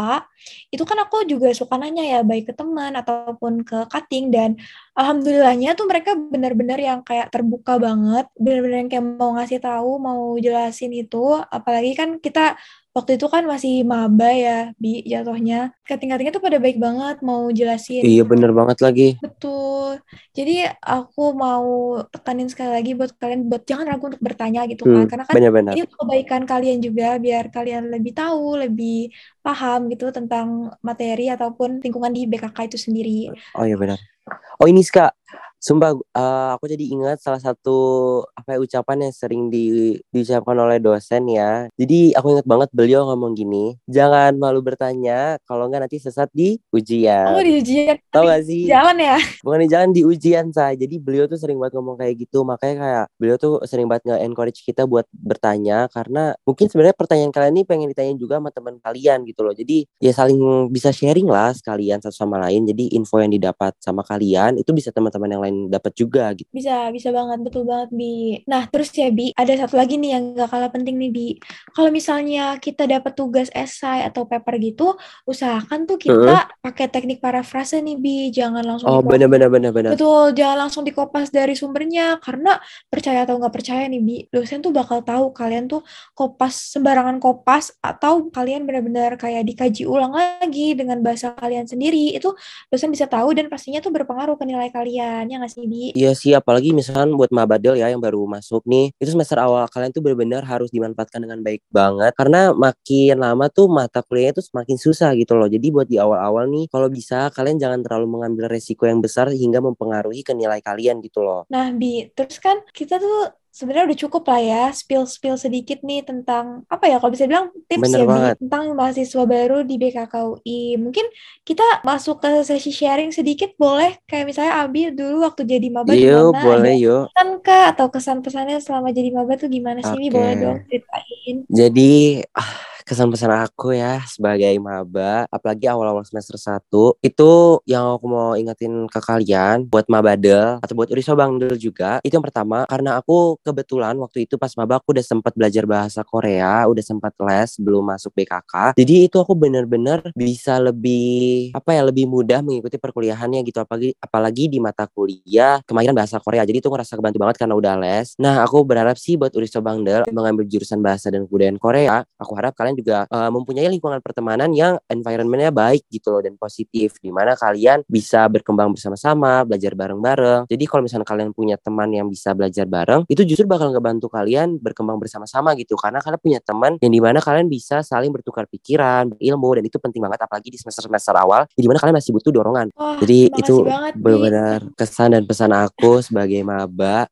itu 0.73 0.83
kan 0.83 0.97
aku 1.05 1.23
juga 1.29 1.53
suka 1.53 1.77
nanya 1.77 2.03
ya, 2.03 2.19
baik 2.25 2.51
ke 2.51 2.53
teman 2.57 2.97
ataupun 2.97 3.61
ke 3.61 3.85
cutting. 3.87 4.33
Dan 4.33 4.57
alhamdulillahnya 4.97 5.77
tuh 5.77 5.85
mereka 5.85 6.17
benar-benar 6.17 6.79
yang 6.81 6.99
kayak 7.05 7.29
terbuka 7.29 7.77
banget, 7.77 8.25
benar-benar 8.39 8.77
yang 8.87 8.91
kayak 8.91 9.05
mau 9.19 9.31
ngasih 9.37 9.59
tahu, 9.61 9.91
mau 10.01 10.35
jelasin 10.39 10.91
itu. 10.95 11.37
Apalagi 11.51 11.91
kan 11.93 12.17
kita 12.17 12.57
waktu 12.91 13.15
itu 13.15 13.27
kan 13.31 13.47
masih 13.47 13.87
maba 13.87 14.29
ya, 14.35 14.75
Bi, 14.75 14.99
jatuhnya. 15.07 15.71
Cutting-cuttingnya 15.87 16.35
tuh 16.35 16.43
pada 16.43 16.59
baik 16.59 16.75
banget, 16.75 17.23
mau 17.23 17.47
jelasin. 17.51 18.03
Iya 18.03 18.23
bener 18.27 18.51
banget 18.51 18.83
lagi. 18.83 19.15
Betul. 19.23 20.03
Jadi 20.35 20.67
aku 20.83 21.31
mau 21.31 21.99
tekanin 22.11 22.51
sekali 22.51 22.71
lagi 22.75 22.91
buat 22.95 23.11
kalian 23.15 23.47
buat 23.47 23.63
jangan 23.63 23.85
ragu 23.87 24.11
untuk 24.11 24.23
bertanya 24.23 24.67
gitu 24.67 24.83
kan. 24.83 25.07
Hmm, 25.07 25.09
Karena 25.09 25.23
kan 25.23 25.35
bener-bener. 25.35 25.71
ini 25.75 25.81
untuk 25.87 25.97
kebaikan 26.03 26.41
kalian 26.43 26.79
juga 26.83 27.07
biar 27.15 27.45
kalian 27.47 27.83
lebih 27.87 28.11
tahu, 28.11 28.59
lebih 28.59 29.11
paham 29.39 29.87
gitu 29.87 30.11
tentang 30.11 30.75
materi 30.83 31.31
ataupun 31.31 31.79
lingkungan 31.79 32.11
di 32.11 32.27
BKK 32.27 32.57
itu 32.67 32.77
sendiri. 32.77 33.31
Oh 33.55 33.63
iya 33.63 33.79
benar. 33.79 33.99
Oh 34.59 34.67
ini 34.67 34.83
Ska, 34.83 35.09
sumpah 35.61 35.93
eh, 35.93 36.49
aku 36.57 36.65
jadi 36.65 36.85
ingat 36.89 37.21
salah 37.21 37.37
satu 37.37 37.77
apa 38.33 38.57
ya, 38.57 38.59
ucapan 38.59 39.07
yang 39.07 39.13
sering 39.13 39.47
di, 39.47 39.95
diucapkan 40.09 40.57
oleh 40.57 40.81
dosen 40.81 41.29
ya. 41.29 41.69
Jadi 41.77 42.17
aku 42.17 42.33
ingat 42.33 42.47
banget 42.49 42.69
beliau 42.73 43.05
ngomong 43.07 43.37
gini, 43.37 43.77
jangan 43.85 44.33
malu 44.35 44.59
bertanya, 44.59 45.37
kalau 45.45 45.69
nggak 45.69 45.85
nanti 45.87 45.97
sesat 46.01 46.27
di 46.33 46.57
Oh, 46.71 46.81
ujian. 46.81 47.37
di 47.45 47.53
ujian 47.61 47.95
Tahu 48.09 48.25
di 48.25 48.29
gak 48.33 48.41
sih? 48.43 48.61
jalan 48.65 48.97
ya? 48.97 49.17
Bukan 49.45 49.59
di 49.61 49.69
jalan 49.69 49.89
di 49.93 50.01
ujian 50.01 50.49
saya. 50.49 50.73
Jadi 50.73 50.97
beliau 50.97 51.29
tuh 51.29 51.37
sering 51.37 51.61
banget 51.61 51.77
ngomong 51.77 51.95
kayak 51.99 52.17
gitu. 52.17 52.41
Makanya 52.41 52.75
kayak 52.81 53.05
beliau 53.21 53.37
tuh 53.37 53.61
sering 53.69 53.85
banget 53.85 54.09
nge-encourage 54.09 54.65
kita 54.65 54.89
buat 54.89 55.05
bertanya 55.13 55.85
karena 55.93 56.33
mungkin 56.41 56.65
sebenarnya 56.71 56.95
pertanyaan 56.97 57.29
kalian 57.29 57.53
ini 57.59 57.63
pengen 57.67 57.87
ditanyain 57.91 58.17
juga 58.17 58.41
sama 58.41 58.49
teman 58.49 58.81
kalian 58.81 59.21
gitu 59.29 59.45
loh. 59.45 59.53
Jadi 59.53 59.85
ya 60.01 60.09
saling 60.15 60.39
bisa 60.73 60.89
sharing 60.89 61.29
lah 61.29 61.53
sekalian 61.53 62.01
satu 62.01 62.15
sama 62.15 62.41
lain. 62.41 62.65
Jadi 62.65 62.95
info 62.97 63.21
yang 63.21 63.29
didapat 63.29 63.77
sama 63.77 64.01
kalian 64.01 64.57
itu 64.57 64.71
bisa 64.73 64.89
teman-teman 64.89 65.29
yang 65.29 65.41
lain 65.43 65.50
dapat 65.71 65.93
juga 65.97 66.31
gitu. 66.37 66.47
Bisa, 66.51 66.87
bisa 66.93 67.09
banget, 67.11 67.39
betul 67.43 67.63
banget, 67.67 67.89
Bi. 67.91 68.41
Nah, 68.47 68.67
terus 68.69 68.93
ya, 68.95 69.11
Bi, 69.11 69.35
ada 69.35 69.51
satu 69.55 69.75
lagi 69.75 69.99
nih 69.99 70.15
yang 70.15 70.23
gak 70.37 70.49
kalah 70.53 70.71
penting 70.71 70.95
nih, 70.95 71.11
Bi. 71.11 71.27
Kalau 71.75 71.89
misalnya 71.91 72.55
kita 72.61 72.87
dapat 72.87 73.13
tugas 73.17 73.51
esai 73.51 74.05
atau 74.07 74.23
paper 74.23 74.55
gitu, 74.61 74.95
usahakan 75.27 75.83
tuh 75.83 75.97
kita 75.99 76.47
pakai 76.63 76.87
teknik 76.87 77.19
parafrase 77.19 77.83
nih, 77.83 77.97
Bi. 77.99 78.29
Jangan 78.31 78.63
langsung 78.63 78.87
Oh 78.87 79.03
benar-benar 79.03 79.51
benar-benar. 79.51 79.97
Betul, 79.97 80.37
jangan 80.37 80.67
langsung 80.67 80.87
dikopas 80.87 81.33
dari 81.33 81.57
sumbernya. 81.57 82.21
Karena 82.21 82.55
percaya 82.87 83.25
atau 83.25 83.35
nggak 83.41 83.53
percaya 83.53 83.83
nih, 83.89 84.01
Bi, 84.01 84.15
dosen 84.29 84.61
tuh 84.61 84.71
bakal 84.71 85.03
tahu 85.03 85.35
kalian 85.35 85.67
tuh 85.67 85.81
kopas, 86.13 86.77
sembarangan 86.77 87.17
kopas, 87.17 87.75
atau 87.81 88.29
kalian 88.29 88.63
benar-benar 88.63 89.17
kayak 89.17 89.43
dikaji 89.49 89.83
ulang 89.89 90.13
lagi 90.13 90.77
dengan 90.77 91.01
bahasa 91.01 91.33
kalian 91.33 91.65
sendiri. 91.65 92.13
Itu 92.13 92.37
dosen 92.69 92.93
bisa 92.93 93.09
tahu 93.09 93.33
dan 93.33 93.49
pastinya 93.49 93.81
tuh 93.81 93.89
berpengaruh 93.89 94.37
ke 94.37 94.45
nilai 94.45 94.69
kalian. 94.69 95.25
Ya 95.27 95.40
nggak 95.41 95.51
sih, 95.51 95.65
Bi? 95.65 95.89
Iya 95.97 96.13
sih, 96.13 96.31
apalagi 96.37 96.71
misalkan 96.77 97.17
buat 97.17 97.33
Mabadel 97.33 97.73
ya 97.81 97.89
yang 97.89 97.97
baru 97.97 98.21
masuk 98.29 98.61
nih, 98.69 98.93
itu 99.01 99.09
semester 99.09 99.41
awal 99.41 99.65
kalian 99.67 99.89
tuh 99.89 100.05
benar-benar 100.05 100.45
harus 100.45 100.69
dimanfaatkan 100.69 101.25
dengan 101.25 101.41
baik 101.41 101.65
banget 101.73 102.13
karena 102.13 102.53
makin 102.53 103.17
lama 103.17 103.49
tuh 103.49 103.65
mata 103.65 104.05
kuliahnya 104.05 104.37
tuh 104.37 104.45
semakin 104.45 104.77
susah 104.77 105.17
gitu 105.17 105.33
loh. 105.33 105.49
Jadi 105.49 105.67
buat 105.73 105.89
di 105.89 105.97
awal-awal 105.97 106.45
nih, 106.53 106.69
kalau 106.69 106.87
bisa 106.93 107.33
kalian 107.33 107.57
jangan 107.57 107.81
terlalu 107.81 108.21
mengambil 108.21 108.45
resiko 108.45 108.85
yang 108.85 109.01
besar 109.01 109.33
hingga 109.33 109.57
mempengaruhi 109.59 110.21
ke 110.21 110.37
nilai 110.37 110.61
kalian 110.61 111.01
gitu 111.01 111.25
loh. 111.25 111.49
Nah, 111.49 111.73
Bi, 111.73 112.05
terus 112.13 112.37
kan 112.37 112.61
kita 112.69 113.01
tuh 113.01 113.40
sebenarnya 113.51 113.91
udah 113.91 113.99
cukup 114.07 114.23
lah 114.31 114.41
ya 114.41 114.63
spill-spill 114.71 115.35
sedikit 115.35 115.83
nih 115.83 116.01
tentang 116.07 116.63
apa 116.71 116.87
ya 116.87 116.97
kalau 116.97 117.11
bisa 117.11 117.27
bilang 117.27 117.51
tips 117.67 117.83
Bener 117.83 117.99
ya 117.99 118.05
banget. 118.07 118.35
tentang 118.39 118.63
mahasiswa 118.73 119.23
baru 119.27 119.57
di 119.67 119.75
BKKUI. 119.75 120.79
Mungkin 120.79 121.05
kita 121.43 121.83
masuk 121.83 122.23
ke 122.23 122.47
sesi 122.47 122.71
sharing 122.71 123.11
sedikit 123.11 123.51
boleh 123.59 123.99
kayak 124.07 124.25
misalnya 124.31 124.63
Abi 124.63 124.89
dulu 124.95 125.27
waktu 125.27 125.43
jadi 125.43 125.67
maba 125.67 125.91
Yuk, 125.91 126.31
gimana? 126.31 126.41
boleh 126.41 126.75
yuk. 126.79 127.03
pesan 127.11 127.29
kah 127.43 127.63
atau 127.75 127.87
kesan-pesannya 127.91 128.57
selama 128.63 128.89
jadi 128.95 129.09
maba 129.11 129.35
tuh 129.35 129.51
gimana 129.51 129.83
sih? 129.83 129.99
Oke. 129.99 130.15
Boleh 130.15 130.33
dong 130.39 130.57
ceritain. 130.71 131.35
Jadi 131.51 131.91
ah, 132.31 132.51
kesan-pesan 132.91 133.31
aku 133.47 133.71
ya 133.71 134.03
sebagai 134.03 134.51
maba, 134.59 135.23
apalagi 135.31 135.63
awal-awal 135.71 136.03
semester 136.03 136.35
1, 136.35 136.99
itu 136.99 137.31
yang 137.63 137.95
aku 137.95 138.05
mau 138.11 138.35
ingetin 138.35 138.83
ke 138.91 138.99
kalian 138.99 139.63
buat 139.63 139.87
mabadel 139.87 140.59
atau 140.59 140.75
buat 140.75 140.91
Uriso 140.91 141.15
Bangdel 141.15 141.55
juga. 141.55 142.03
Itu 142.03 142.19
yang 142.19 142.27
pertama 142.27 142.67
karena 142.67 142.99
aku 142.99 143.39
kebetulan 143.47 143.95
waktu 143.95 144.27
itu 144.27 144.35
pas 144.35 144.51
maba 144.59 144.83
aku 144.83 144.91
udah 144.91 145.05
sempat 145.07 145.31
belajar 145.39 145.63
bahasa 145.63 146.03
Korea, 146.03 146.67
udah 146.67 146.83
sempat 146.83 147.15
les 147.23 147.55
sebelum 147.55 147.79
masuk 147.87 148.11
BKK. 148.11 148.75
Jadi 148.75 149.07
itu 149.07 149.15
aku 149.23 149.39
bener-bener 149.39 150.03
bisa 150.11 150.59
lebih 150.59 151.55
apa 151.55 151.71
ya 151.71 151.87
lebih 151.87 152.11
mudah 152.11 152.43
mengikuti 152.43 152.75
perkuliahannya 152.75 153.39
gitu 153.47 153.63
apalagi 153.63 153.95
apalagi 154.03 154.51
di 154.51 154.59
mata 154.59 154.83
kuliah 154.91 155.63
kemahiran 155.63 155.95
bahasa 155.95 156.19
Korea. 156.19 156.43
Jadi 156.43 156.59
itu 156.59 156.67
ngerasa 156.67 156.99
kebantu 156.99 157.23
banget 157.23 157.39
karena 157.39 157.55
udah 157.55 157.79
les. 157.79 158.19
Nah, 158.19 158.43
aku 158.43 158.67
berharap 158.67 158.99
sih 158.99 159.15
buat 159.15 159.31
Uriso 159.31 159.63
Bangdel 159.63 160.03
mengambil 160.11 160.43
jurusan 160.43 160.83
bahasa 160.83 161.07
dan 161.07 161.23
kebudayaan 161.23 161.55
Korea, 161.55 162.03
aku 162.19 162.35
harap 162.35 162.51
kalian 162.51 162.80
juga 162.81 163.05
uh, 163.07 163.29
mempunyai 163.29 163.69
lingkungan 163.69 164.01
pertemanan 164.01 164.49
yang 164.51 164.81
environmentnya 164.89 165.53
baik 165.53 165.85
gitu 165.87 166.09
loh 166.11 166.21
dan 166.25 166.35
positif 166.35 166.97
di 166.99 167.13
mana 167.13 167.37
kalian 167.37 167.85
bisa 167.85 168.25
berkembang 168.27 168.73
bersama-sama 168.73 169.45
belajar 169.45 169.77
bareng-bareng. 169.77 170.49
Jadi 170.49 170.63
kalau 170.65 170.81
misalnya 170.83 171.07
kalian 171.07 171.29
punya 171.31 171.55
teman 171.61 171.93
yang 171.93 172.09
bisa 172.09 172.33
belajar 172.33 172.65
bareng 172.65 173.05
itu 173.07 173.21
justru 173.23 173.45
bakal 173.45 173.69
ngebantu 173.69 174.09
kalian 174.09 174.57
berkembang 174.57 174.97
bersama-sama 174.97 175.53
gitu. 175.55 175.77
Karena 175.77 176.01
kalian 176.01 176.21
punya 176.21 176.39
teman 176.41 176.81
yang 176.81 176.91
di 176.91 177.01
mana 177.01 177.21
kalian 177.21 177.47
bisa 177.47 177.85
saling 177.85 178.09
bertukar 178.09 178.49
pikiran 178.49 179.13
ilmu 179.15 179.49
dan 179.61 179.63
itu 179.69 179.77
penting 179.77 180.01
banget 180.01 180.25
apalagi 180.25 180.49
di 180.49 180.57
semester 180.57 180.89
semester 180.89 181.13
awal 181.15 181.45
di 181.53 181.67
mana 181.69 181.77
kalian 181.77 181.95
masih 181.95 182.11
butuh 182.11 182.33
dorongan. 182.33 182.73
Wah, 182.73 182.97
jadi 182.99 183.29
itu 183.29 183.63
benar-benar 183.95 184.65
kesan 184.73 185.13
dan 185.13 185.23
pesan 185.29 185.51
aku 185.53 186.01
sebagai 186.01 186.41
maba. 186.41 187.05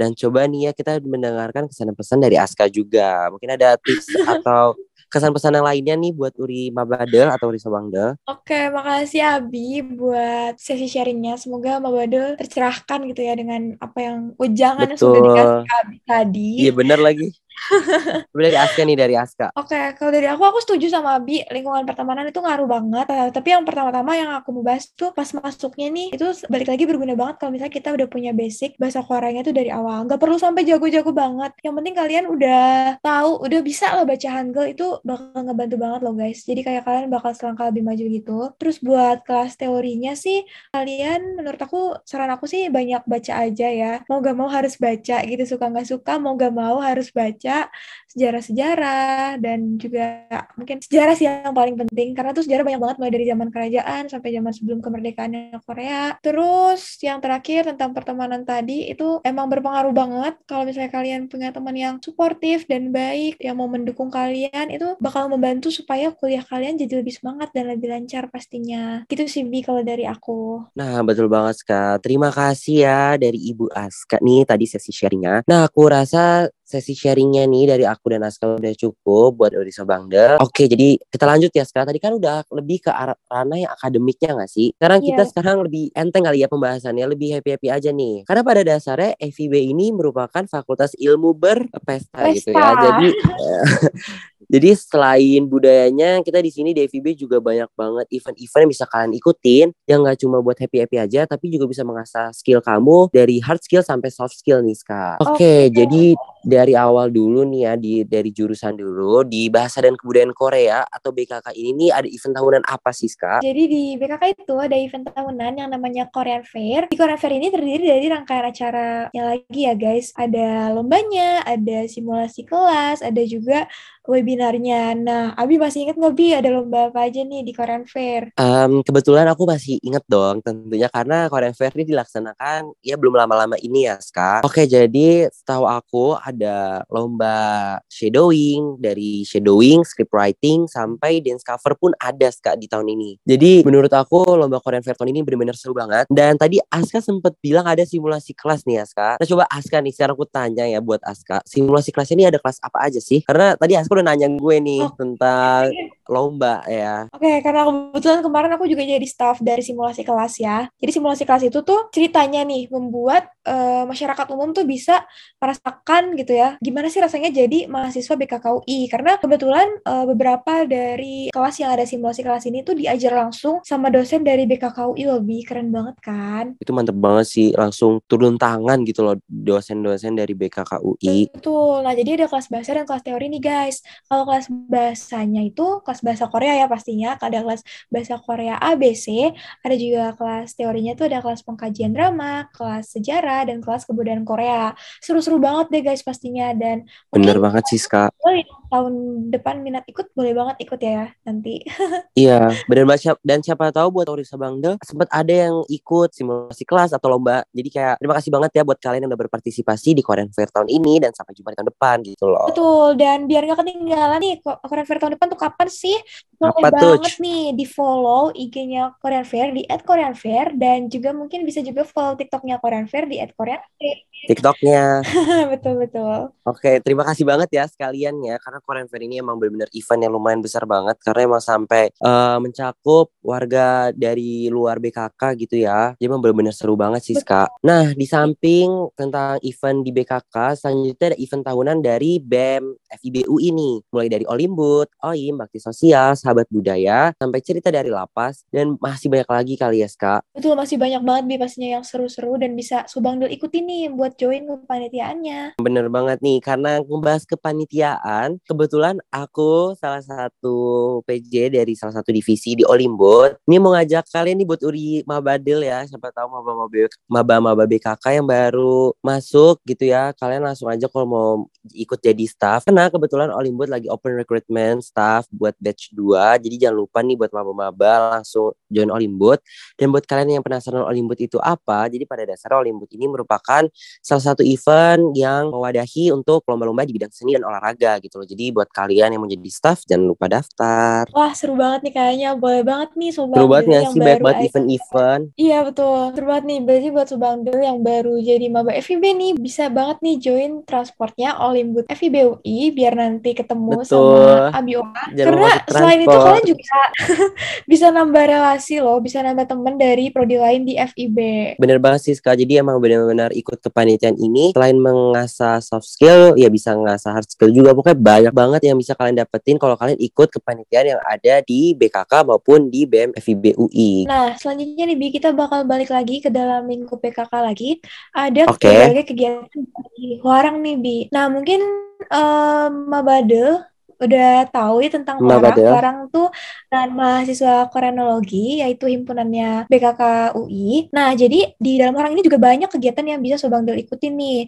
Dan 0.00 0.16
coba 0.16 0.48
nih 0.48 0.70
ya 0.70 0.72
kita 0.72 0.96
mendengarkan 1.04 1.68
kesan 1.68 1.92
dan 1.92 1.96
pesan 1.98 2.18
dari 2.24 2.40
Aska 2.40 2.72
juga. 2.72 3.28
Mungkin 3.28 3.52
ada 3.52 3.76
tips 3.76 4.08
atau 4.40 4.72
kesan 5.10 5.34
pesan 5.34 5.58
yang 5.58 5.66
lainnya 5.66 5.94
nih 5.98 6.14
buat 6.14 6.32
Uri 6.38 6.70
Mabadel 6.70 7.28
atau 7.28 7.50
Uri 7.50 7.58
Sobangdel 7.58 8.14
Oke, 8.30 8.70
makasih 8.70 9.22
Abi 9.26 9.82
buat 9.82 10.54
sesi 10.56 10.86
sharingnya. 10.86 11.34
Semoga 11.34 11.82
Mabadel 11.82 12.38
tercerahkan 12.38 13.02
gitu 13.10 13.20
ya 13.26 13.34
dengan 13.34 13.74
apa 13.82 13.98
yang 13.98 14.16
ujangan 14.38 14.86
yang 14.86 15.00
sudah 15.00 15.20
Betul. 15.20 15.26
dikasih 15.34 15.70
Abi 15.82 15.96
tadi. 16.06 16.50
iya 16.66 16.72
bener 16.72 16.98
lagi 17.02 17.34
Coba 18.30 18.40
dari 18.40 18.58
Aska 18.58 18.82
nih 18.82 18.96
dari 18.96 19.14
Aska 19.16 19.46
Oke, 19.58 19.78
kalau 19.98 20.10
dari 20.10 20.26
aku, 20.26 20.42
aku 20.42 20.58
setuju 20.62 20.86
sama 20.88 21.18
Abi. 21.20 21.44
Lingkungan 21.46 21.84
pertemanan 21.84 22.26
itu 22.28 22.40
ngaruh 22.40 22.66
banget. 22.66 23.06
Eh, 23.12 23.28
tapi 23.34 23.52
yang 23.52 23.62
pertama-tama 23.66 24.12
yang 24.16 24.30
aku 24.34 24.54
mau 24.54 24.64
bahas 24.64 24.88
tuh 24.94 25.12
pas 25.12 25.26
masuknya 25.36 25.92
nih, 25.92 26.08
itu 26.14 26.26
balik 26.48 26.68
lagi 26.70 26.84
berguna 26.88 27.14
banget 27.18 27.36
kalau 27.42 27.50
misalnya 27.54 27.74
kita 27.74 27.88
udah 27.94 28.06
punya 28.08 28.32
basic 28.32 28.78
bahasa 28.80 29.04
Koreanya 29.04 29.42
tuh 29.44 29.54
dari 29.54 29.68
awal. 29.68 30.06
Nggak 30.06 30.20
perlu 30.22 30.36
sampai 30.40 30.62
jago-jago 30.64 31.10
banget. 31.12 31.52
Yang 31.60 31.74
penting 31.82 31.94
kalian 31.98 32.24
udah 32.30 32.64
tahu, 33.02 33.30
udah 33.44 33.60
bisa 33.60 33.86
lah 33.92 34.04
baca 34.06 34.28
Hangul 34.30 34.66
itu 34.72 34.86
bakal 35.02 35.40
ngebantu 35.44 35.76
banget 35.76 36.00
loh 36.06 36.14
guys. 36.16 36.38
Jadi 36.46 36.60
kayak 36.62 36.82
kalian 36.86 37.06
bakal 37.10 37.30
selangkah 37.34 37.66
lebih 37.68 37.82
maju 37.84 38.04
gitu. 38.06 38.38
Terus 38.56 38.76
buat 38.80 39.18
kelas 39.26 39.58
teorinya 39.58 40.12
sih, 40.16 40.46
kalian 40.72 41.36
menurut 41.36 41.60
aku, 41.60 41.98
saran 42.06 42.30
aku 42.32 42.46
sih 42.46 42.70
banyak 42.70 43.02
baca 43.04 43.32
aja 43.44 43.68
ya. 43.68 43.92
Mau 44.08 44.22
gak 44.22 44.36
mau 44.38 44.48
harus 44.48 44.78
baca 44.78 45.16
gitu, 45.26 45.42
suka 45.44 45.66
nggak 45.68 45.88
suka, 45.90 46.12
mau 46.22 46.38
gak 46.38 46.54
mau 46.54 46.78
harus 46.80 47.10
baca 47.10 47.49
that. 47.50 47.70
Sejarah-sejarah 48.10 49.38
dan 49.38 49.78
juga 49.78 50.26
mungkin 50.58 50.82
sejarah 50.82 51.14
sih 51.14 51.26
yang 51.30 51.54
paling 51.54 51.78
penting 51.78 52.12
karena 52.12 52.34
tuh 52.34 52.42
sejarah 52.42 52.66
banyak 52.66 52.80
banget 52.82 52.96
mulai 52.98 53.12
dari 53.14 53.26
zaman 53.30 53.48
kerajaan 53.48 54.02
sampai 54.10 54.30
zaman 54.34 54.52
sebelum 54.52 54.78
kemerdekaan 54.82 55.32
Korea. 55.62 56.18
Terus 56.18 56.98
yang 57.02 57.22
terakhir 57.22 57.70
tentang 57.70 57.94
pertemanan 57.94 58.42
tadi 58.42 58.90
itu 58.90 59.22
emang 59.22 59.46
berpengaruh 59.46 59.94
banget 59.94 60.34
kalau 60.50 60.66
misalnya 60.66 60.90
kalian 60.90 61.30
punya 61.30 61.54
teman 61.54 61.76
yang 61.76 61.94
suportif 62.02 62.66
dan 62.66 62.90
baik 62.90 63.38
yang 63.38 63.58
mau 63.58 63.70
mendukung 63.70 64.10
kalian 64.10 64.72
itu 64.72 64.98
bakal 64.98 65.30
membantu 65.30 65.70
supaya 65.70 66.10
kuliah 66.10 66.42
kalian 66.42 66.74
jadi 66.74 67.04
lebih 67.04 67.14
semangat 67.14 67.54
dan 67.54 67.70
lebih 67.70 67.92
lancar 67.92 68.26
pastinya. 68.32 69.04
Gitu 69.06 69.28
sih 69.28 69.44
Bi 69.46 69.62
kalau 69.62 69.84
dari 69.84 70.08
aku. 70.08 70.64
Nah, 70.74 71.04
betul 71.04 71.28
banget, 71.28 71.60
Ska. 71.60 72.00
Terima 72.00 72.32
kasih 72.32 72.76
ya 72.86 73.02
dari 73.20 73.36
Ibu 73.36 73.68
Aska 73.70 74.18
nih 74.24 74.48
tadi 74.48 74.64
sesi 74.64 74.90
sharingnya. 74.90 75.44
Nah, 75.44 75.68
aku 75.68 75.90
rasa 75.90 76.48
sesi 76.70 76.94
sharingnya 76.94 77.44
nih 77.50 77.64
dari 77.66 77.84
aku 77.84 77.99
dan 78.08 78.24
Aska 78.24 78.56
udah 78.56 78.72
cukup 78.72 79.30
buat 79.36 79.52
Uri 79.52 79.68
Sobangdel. 79.68 80.40
Oke, 80.40 80.64
jadi 80.64 80.96
kita 81.10 81.24
lanjut 81.28 81.52
ya, 81.52 81.64
Ska. 81.68 81.84
Tadi 81.84 82.00
kan 82.00 82.16
udah 82.16 82.48
lebih 82.56 82.86
ke 82.86 82.90
arah 82.90 83.18
ranah 83.28 83.58
yang 83.60 83.72
akademiknya 83.72 84.32
nggak 84.40 84.50
sih? 84.50 84.72
Sekarang 84.80 85.04
kita 85.04 85.22
Iya. 85.26 85.30
sekarang 85.30 85.56
lebih 85.66 85.92
enteng 85.92 86.24
kali 86.24 86.40
ya 86.40 86.48
pembahasannya, 86.48 87.04
lebih 87.04 87.36
happy-happy 87.36 87.68
aja 87.68 87.90
nih. 87.92 88.24
Karena 88.24 88.42
pada 88.46 88.62
dasarnya 88.64 89.12
FIB 89.20 89.54
ini 89.60 89.92
merupakan 89.92 90.44
fakultas 90.48 90.96
ilmu 90.96 91.36
berpesta 91.36 92.30
gitu 92.32 92.56
ya. 92.56 92.72
Jadi 92.80 93.06
Jadi 94.50 94.74
selain 94.74 95.46
budayanya, 95.46 96.26
kita 96.26 96.42
di 96.42 96.50
sini 96.50 96.74
di 96.74 96.82
FIB 96.82 97.14
juga 97.14 97.38
banyak 97.38 97.70
banget 97.70 98.06
event-event 98.10 98.62
yang 98.66 98.72
bisa 98.74 98.84
kalian 98.90 99.12
ikutin, 99.14 99.66
yang 99.86 100.02
nggak 100.02 100.18
cuma 100.26 100.42
buat 100.42 100.58
happy-happy 100.58 100.98
aja, 100.98 101.22
tapi 101.22 101.54
juga 101.54 101.70
bisa 101.70 101.86
mengasah 101.86 102.34
skill 102.34 102.58
kamu 102.58 103.14
dari 103.14 103.38
hard 103.38 103.62
skill 103.62 103.86
sampai 103.86 104.10
soft 104.10 104.34
skill 104.34 104.58
nih, 104.66 104.74
Ska. 104.74 105.22
Oke, 105.22 105.38
Oke. 105.38 105.54
jadi 105.70 106.18
dari 106.40 106.72
awal 106.72 107.12
dulu 107.12 107.44
nih 107.44 107.60
ya, 107.68 107.72
di 107.76 107.92
dari 108.04 108.30
jurusan 108.32 108.76
dulu, 108.76 109.24
di 109.24 109.52
Bahasa 109.52 109.84
dan 109.84 109.96
Kebudayaan 109.96 110.32
Korea 110.32 110.84
atau 110.88 111.12
BKK 111.12 111.52
ini 111.56 111.70
nih 111.80 111.90
ada 111.92 112.08
event 112.08 112.34
tahunan 112.36 112.62
apa 112.68 112.90
sih, 112.92 113.08
Ska? 113.08 113.40
Jadi 113.40 113.62
di 113.68 113.82
BKK 113.96 114.22
itu 114.36 114.54
ada 114.56 114.76
event 114.76 115.04
tahunan 115.08 115.52
yang 115.60 115.70
namanya 115.72 116.08
Korean 116.08 116.44
Fair. 116.44 116.88
Di 116.88 116.96
Korean 116.96 117.20
Fair 117.20 117.36
ini 117.36 117.48
terdiri 117.48 117.84
dari 117.88 118.06
rangkaian 118.08 118.46
acara 118.48 118.88
yang 119.16 119.26
lagi 119.32 119.60
ya 119.64 119.74
guys. 119.76 120.12
Ada 120.16 120.72
lombanya, 120.72 121.44
ada 121.44 121.88
simulasi 121.88 122.44
kelas, 122.44 123.00
ada 123.00 123.22
juga 123.24 123.68
webinarnya. 124.10 124.96
Nah, 124.98 125.24
Abi 125.38 125.60
masih 125.60 125.86
ingat 125.86 125.96
nggak 125.96 126.14
Bi 126.18 126.34
ada 126.34 126.50
lomba 126.50 126.90
apa 126.90 127.06
aja 127.06 127.22
nih 127.22 127.46
di 127.46 127.52
Korean 127.54 127.86
Fair? 127.86 128.34
Em, 128.34 128.82
kebetulan 128.82 129.28
aku 129.30 129.46
masih 129.46 129.78
inget 129.86 130.02
dong 130.10 130.42
tentunya 130.42 130.90
karena 130.90 131.30
Korean 131.30 131.54
Fair 131.54 131.70
ini 131.78 131.94
dilaksanakan 131.94 132.74
ya 132.82 132.98
belum 132.98 133.14
lama-lama 133.14 133.54
ini 133.62 133.86
ya 133.86 134.00
Ska. 134.02 134.42
Oke 134.42 134.66
jadi 134.66 135.30
setahu 135.30 135.64
aku 135.68 136.18
ada 136.30 136.86
lomba 136.88 137.78
shadowing 137.90 138.78
dari 138.78 139.22
shadowing, 139.26 139.82
script 139.82 140.14
writing 140.14 140.64
sampai 140.70 141.20
dance 141.20 141.42
cover 141.44 141.74
pun 141.76 141.92
ada 141.98 142.30
Ska 142.30 142.54
di 142.56 142.70
tahun 142.70 142.86
ini. 142.94 143.18
Jadi 143.26 143.66
menurut 143.66 143.90
aku 143.90 144.38
lomba 144.38 144.62
Korean 144.62 144.80
Fair 144.80 144.94
tahun 144.94 145.10
ini 145.12 145.20
benar-benar 145.26 145.58
seru 145.58 145.74
banget. 145.74 146.06
Dan 146.08 146.38
tadi 146.38 146.62
Aska 146.70 147.02
sempat 147.02 147.34
bilang 147.42 147.66
ada 147.66 147.82
simulasi 147.82 148.32
kelas 148.32 148.64
nih 148.64 148.82
Aska. 148.82 149.18
Nah 149.18 149.26
coba 149.26 149.44
Aska 149.50 149.82
nih 149.82 149.92
sekarang 149.92 150.14
aku 150.14 150.26
tanya 150.30 150.64
ya 150.66 150.78
buat 150.78 151.02
Aska. 151.02 151.42
Simulasi 151.44 151.90
kelas 151.90 152.10
ini 152.14 152.26
ada 152.26 152.38
kelas 152.38 152.62
apa 152.62 152.86
aja 152.86 153.02
sih? 153.02 153.20
Karena 153.26 153.58
tadi 153.58 153.74
Aska 153.76 153.90
udah 153.92 154.06
nanya 154.06 154.30
gue 154.30 154.56
nih 154.62 154.78
Oh. 154.80 154.96
tentang 154.96 155.68
lomba 156.10 156.66
ya. 156.66 157.06
Oke, 157.14 157.38
karena 157.40 157.62
kebetulan 157.64 158.20
kemarin 158.20 158.50
aku 158.58 158.66
juga 158.66 158.82
jadi 158.82 159.06
staff 159.06 159.38
dari 159.38 159.62
simulasi 159.62 160.02
kelas 160.02 160.42
ya. 160.42 160.66
Jadi 160.82 160.90
simulasi 160.90 161.22
kelas 161.22 161.46
itu 161.46 161.62
tuh 161.62 161.88
ceritanya 161.94 162.42
nih 162.42 162.66
membuat 162.68 163.30
eh, 163.46 163.86
masyarakat 163.86 164.26
umum 164.34 164.50
tuh 164.50 164.66
bisa 164.66 165.06
merasakan 165.38 166.18
gitu 166.18 166.34
ya, 166.34 166.58
gimana 166.58 166.90
sih 166.90 166.98
rasanya 166.98 167.30
jadi 167.30 167.70
mahasiswa 167.70 168.18
BKKUI. 168.18 168.90
Karena 168.90 169.16
kebetulan 169.16 169.68
eh, 169.80 170.04
beberapa 170.10 170.66
dari 170.66 171.30
kelas 171.30 171.56
yang 171.62 171.70
ada 171.72 171.86
simulasi 171.86 172.26
kelas 172.26 172.44
ini 172.50 172.66
tuh 172.66 172.74
diajar 172.74 173.14
langsung 173.14 173.62
sama 173.62 173.88
dosen 173.88 174.26
dari 174.26 174.44
BKKUI 174.50 175.06
lebih 175.06 175.46
keren 175.46 175.70
banget 175.70 175.96
kan. 176.02 176.44
itu 176.60 176.72
mantep 176.74 176.96
banget 176.98 177.26
sih 177.30 177.48
langsung 177.54 178.02
turun 178.04 178.36
tangan 178.36 178.82
gitu 178.84 179.06
loh 179.06 179.16
dosen-dosen 179.28 180.18
dari 180.18 180.34
BKKUI 180.34 181.30
Betul. 181.30 181.84
Nah, 181.84 181.94
jadi 181.94 182.10
ada 182.20 182.26
kelas 182.26 182.48
bahasa 182.48 182.70
dan 182.74 182.84
kelas 182.88 183.04
teori 183.04 183.26
nih, 183.30 183.42
guys. 183.42 183.80
Kalau 184.08 184.24
kelas 184.26 184.46
bahasanya 184.68 185.42
itu 185.44 185.66
kelas 185.84 185.99
bahasa 186.00 186.26
Korea 186.28 186.56
ya 186.60 186.66
pastinya. 186.66 187.16
Ada 187.20 187.44
kelas 187.44 187.60
bahasa 187.92 188.14
Korea 188.20 188.56
ABC, 188.58 189.32
ada 189.64 189.74
juga 189.76 190.12
kelas 190.16 190.56
teorinya 190.56 190.92
tuh 190.98 191.06
ada 191.08 191.22
kelas 191.24 191.44
pengkajian 191.46 191.92
drama, 191.94 192.48
kelas 192.52 192.92
sejarah, 192.96 193.48
dan 193.48 193.60
kelas 193.64 193.86
kebudayaan 193.86 194.24
Korea. 194.24 194.72
Seru-seru 195.00 195.40
banget 195.40 195.72
deh, 195.72 195.82
guys, 195.84 196.02
pastinya. 196.04 196.52
Dan 196.56 196.88
bener 197.12 197.38
banget 197.38 197.64
sih 197.70 197.80
yang 197.80 198.46
tahun 198.70 198.94
depan 199.34 199.66
minat 199.66 199.82
ikut, 199.90 200.14
boleh 200.14 200.32
banget 200.32 200.56
ikut 200.62 200.80
ya 200.80 201.10
nanti. 201.26 201.62
iya 202.22 202.50
bener 202.66 202.84
banget 202.86 203.00
Siap- 203.10 203.22
dan 203.24 203.38
siapa 203.42 203.70
tahu 203.74 204.00
buat 204.00 204.06
Orisa 204.10 204.36
Bangda 204.36 204.76
sempat 204.84 205.08
ada 205.10 205.30
yang 205.30 205.62
ikut 205.70 206.12
simulasi 206.14 206.62
kelas 206.66 206.92
atau 206.94 207.08
lomba 207.10 207.42
jadi 207.54 207.68
kayak 207.70 207.94
terima 208.02 208.14
kasih 208.18 208.30
banget 208.30 208.50
ya 208.60 208.62
buat 208.66 208.78
kalian 208.78 209.06
yang 209.06 209.10
udah 209.10 209.22
berpartisipasi 209.26 209.96
di 209.96 210.02
Korean 210.04 210.30
Fair 210.34 210.50
tahun 210.50 210.68
ini 210.68 211.00
dan 211.02 211.14
sampai 211.14 211.32
jumpa 211.34 211.54
di 211.54 211.56
tahun 211.58 211.68
depan 211.70 211.96
gitu 212.06 212.26
loh 212.28 212.46
Betul, 212.50 212.98
dan 212.98 213.24
biar 213.30 213.46
nggak 213.46 213.60
ketinggalan 213.62 214.18
nih, 214.20 214.34
Ko- 214.42 214.58
Korean 214.66 214.86
Fair 214.86 214.98
tahun 214.98 215.12
depan 215.16 215.26
tuh 215.30 215.40
kapan 215.40 215.68
sih? 215.80 215.96
Boleh 216.40 216.56
Apa 216.56 216.68
tuh, 216.72 216.96
banget 216.96 217.20
nih 217.20 217.52
di 217.52 217.68
follow 217.68 218.32
IG-nya 218.32 218.96
Korean 218.96 219.28
Fair 219.28 219.52
di 219.52 219.68
@koreanfair 219.68 220.56
dan 220.56 220.88
juga 220.88 221.12
mungkin 221.12 221.44
bisa 221.44 221.60
juga 221.60 221.84
follow 221.84 222.16
TikTok-nya 222.16 222.56
Korean 222.64 222.88
Fair 222.88 223.04
di 223.04 223.20
@koreanfair. 223.36 224.08
TikToknya 224.24 225.04
betul 225.52 225.84
betul. 225.84 226.32
Oke, 226.48 226.80
terima 226.80 227.04
kasih 227.04 227.28
banget 227.28 227.48
ya 227.52 227.68
sekalian 227.68 228.24
ya 228.24 228.40
karena 228.40 228.56
Korean 228.64 228.88
Fair 228.88 229.04
ini 229.04 229.20
emang 229.20 229.36
benar-benar 229.36 229.68
event 229.76 230.00
yang 230.00 230.12
lumayan 230.16 230.40
besar 230.40 230.64
banget 230.64 230.96
karena 231.04 231.28
emang 231.28 231.44
sampai 231.44 231.92
eh, 231.92 232.38
mencakup 232.40 233.12
warga 233.20 233.92
dari 233.92 234.48
luar 234.48 234.80
BKK 234.80 235.22
gitu 235.44 235.60
ya. 235.60 235.92
Jadi 236.00 236.08
emang 236.08 236.24
benar-benar 236.24 236.56
seru 236.56 236.72
banget 236.72 237.04
sih, 237.04 237.20
Ska. 237.20 237.52
Nah, 237.60 237.92
di 237.92 238.08
samping 238.08 238.88
tentang 238.96 239.36
event 239.44 239.84
di 239.84 239.92
BKK, 239.92 240.56
selanjutnya 240.56 241.12
ada 241.12 241.18
event 241.20 241.44
tahunan 241.44 241.78
dari 241.84 242.16
BEM 242.16 242.64
FIBU 242.96 243.36
ini. 243.44 243.84
Mulai 243.92 244.08
dari 244.08 244.24
Olimbut, 244.24 244.88
OIM, 245.04 245.36
Bakti 245.36 245.60
sosial, 245.70 246.18
sahabat 246.18 246.50
budaya, 246.50 247.14
sampai 247.16 247.40
cerita 247.40 247.70
dari 247.70 247.88
lapas, 247.88 248.42
dan 248.50 248.74
masih 248.82 249.06
banyak 249.06 249.30
lagi 249.30 249.54
kali 249.54 249.80
ya, 249.80 249.88
Kak. 249.90 250.26
Betul, 250.34 250.58
masih 250.58 250.76
banyak 250.76 251.02
banget 251.02 251.24
Bi 251.30 251.36
pastinya 251.38 251.80
yang 251.80 251.84
seru-seru 251.86 252.34
dan 252.36 252.58
bisa 252.58 252.84
Subangdel 252.90 253.30
ikutin 253.30 253.64
nih 253.64 253.84
buat 253.94 254.18
join 254.18 254.46
kepanitiaannya. 254.46 255.62
Bener 255.62 255.86
banget 255.86 256.18
nih, 256.20 256.42
karena 256.42 256.82
ngebahas 256.82 257.22
kepanitiaan, 257.28 258.42
kebetulan 258.42 258.98
aku 259.14 259.78
salah 259.78 260.02
satu 260.02 261.00
PJ 261.06 261.54
dari 261.54 261.78
salah 261.78 261.94
satu 261.94 262.10
divisi 262.10 262.58
di 262.58 262.66
Olimbot. 262.66 263.38
Ini 263.46 263.56
mau 263.62 263.72
ngajak 263.76 264.10
kalian 264.10 264.42
nih 264.42 264.48
buat 264.48 264.60
Uri 264.66 265.06
Mabadil 265.06 265.62
ya, 265.62 265.86
siapa 265.86 266.10
tahu 266.10 266.40
maba-maba 267.06 267.64
BKK 267.68 268.20
yang 268.20 268.26
baru 268.26 268.96
masuk 269.04 269.60
gitu 269.68 269.86
ya. 269.86 270.10
Kalian 270.16 270.42
langsung 270.42 270.66
aja 270.66 270.88
kalau 270.88 271.06
mau 271.06 271.30
ikut 271.74 272.00
jadi 272.00 272.24
staff. 272.26 272.64
Karena 272.66 272.88
kebetulan 272.88 273.30
Olimbot 273.30 273.68
lagi 273.68 273.86
open 273.92 274.16
recruitment 274.16 274.82
staff 274.82 275.28
buat 275.30 275.54
batch 275.60 275.92
2. 275.92 276.40
Jadi 276.40 276.56
jangan 276.56 276.76
lupa 276.80 277.04
nih 277.04 277.14
buat 277.20 277.30
maba-maba 277.30 278.18
langsung 278.18 278.56
join 278.66 278.88
Olimbot. 278.88 279.38
Dan 279.76 279.92
buat 279.92 280.08
kalian 280.08 280.40
yang 280.40 280.44
penasaran 280.44 280.82
Olimbot 280.82 281.20
itu 281.20 281.36
apa, 281.38 281.86
jadi 281.92 282.08
pada 282.08 282.24
dasarnya 282.24 282.58
Olimbot 282.64 282.90
ini 282.90 283.06
merupakan 283.06 283.68
salah 284.00 284.24
satu 284.24 284.40
event 284.40 285.12
yang 285.14 285.52
mewadahi 285.52 286.10
untuk 286.10 286.42
lomba-lomba 286.48 286.88
di 286.88 286.96
bidang 286.96 287.12
seni 287.12 287.36
dan 287.36 287.44
olahraga 287.44 288.00
gitu 288.00 288.16
loh. 288.18 288.26
Jadi 288.26 288.50
buat 288.50 288.72
kalian 288.72 289.14
yang 289.14 289.20
mau 289.20 289.28
jadi 289.30 289.50
staff 289.52 289.84
jangan 289.84 290.10
lupa 290.10 290.26
daftar. 290.26 291.04
Wah 291.12 291.32
seru 291.36 291.54
banget 291.54 291.90
nih 291.90 291.94
kayaknya. 291.94 292.30
Boleh 292.40 292.62
banget 292.64 292.96
nih 292.96 293.10
Sobat 293.12 293.36
Seru 293.36 293.46
banget 293.52 293.64
nggak 293.68 293.84
sih 293.92 294.00
banyak 294.00 294.20
banget 294.24 294.40
event-event. 294.48 295.22
Iya 295.36 295.58
betul. 295.68 296.00
Seru 296.16 296.26
banget 296.26 296.44
nih. 296.48 296.58
Berarti 296.64 296.88
buat 296.88 297.06
Sobat 297.12 297.38
yang 297.60 297.78
baru 297.84 298.14
jadi 298.22 298.46
maba 298.48 298.72
FIB 298.80 299.04
nih 299.04 299.32
bisa 299.36 299.68
banget 299.68 299.98
nih 300.00 300.16
join 300.16 300.52
transportnya 300.64 301.36
Olimbut 301.42 301.84
FIB 301.90 302.14
UI 302.38 302.70
biar 302.72 302.94
nanti 302.96 303.34
ketemu 303.34 303.82
Betul. 303.82 303.86
sama 303.86 304.54
Abi 304.54 304.72
Oma. 304.78 305.04
Karena 305.12 305.49
selain 305.70 306.00
itu 306.02 306.16
kalian 306.16 306.46
juga 306.46 306.80
bisa 307.70 307.86
nambah 307.90 308.24
relasi 308.24 308.82
loh, 308.82 308.98
bisa 308.98 309.22
nambah 309.22 309.46
temen 309.46 309.74
dari 309.76 310.10
prodi 310.12 310.36
lain 310.36 310.62
di 310.66 310.76
FIB. 310.76 311.18
Bener 311.58 311.78
banget 311.82 312.10
sih 312.10 312.14
Ska, 312.16 312.34
jadi 312.34 312.62
emang 312.62 312.78
benar-benar 312.78 313.30
ikut 313.34 313.58
kepanitiaan 313.60 314.16
ini 314.18 314.52
selain 314.54 314.76
mengasah 314.76 315.62
soft 315.62 315.86
skill, 315.88 316.34
ya 316.36 316.48
bisa 316.50 316.74
mengasah 316.74 317.14
hard 317.16 317.28
skill 317.28 317.50
juga. 317.50 317.72
Pokoknya 317.72 317.98
banyak 317.98 318.34
banget 318.34 318.60
yang 318.70 318.76
bisa 318.76 318.92
kalian 318.96 319.18
dapetin 319.18 319.56
kalau 319.56 319.74
kalian 319.78 319.98
ikut 320.00 320.28
kepanitiaan 320.30 320.96
yang 320.96 321.00
ada 321.06 321.42
di 321.44 321.72
BKK 321.74 322.26
maupun 322.26 322.68
di 322.68 322.84
BEM 322.84 323.16
FIB 323.16 323.56
UI. 323.56 324.04
Nah, 324.10 324.34
selanjutnya 324.36 324.84
nih 324.90 324.98
Bi, 324.98 325.08
kita 325.14 325.32
bakal 325.32 325.64
balik 325.64 325.90
lagi 325.92 326.20
ke 326.20 326.28
dalam 326.28 326.66
minggu 326.66 326.92
PKK 326.98 327.32
lagi. 327.40 327.80
Ada 328.12 328.50
okay. 328.50 328.90
berbagai 328.90 329.04
kegiatan 329.14 329.62
di 329.96 330.20
Warang 330.20 330.60
nih 330.60 330.76
Bi. 330.76 330.98
Nah, 331.14 331.30
mungkin 331.32 331.60
um, 332.08 332.72
Mabade 332.88 333.69
udah 334.00 334.48
tahu 334.48 334.80
ya 334.80 334.90
tentang 334.90 335.20
Warang. 335.20 335.56
Warang 335.60 335.98
tuh 336.08 336.32
dan 336.72 336.96
mahasiswa 336.96 337.68
korenologi 337.68 338.64
yaitu 338.64 338.88
himpunannya 338.88 339.68
BKK 339.68 340.32
UI. 340.34 340.88
Nah, 340.90 341.12
jadi 341.12 341.52
di 341.60 341.72
dalam 341.76 341.92
Warang 341.92 342.16
ini 342.16 342.24
juga 342.24 342.40
banyak 342.40 342.72
kegiatan 342.72 343.04
yang 343.04 343.20
bisa 343.20 343.36
Sobang 343.36 343.68
Del 343.68 343.84
ikutin 343.84 344.16
nih. 344.16 344.40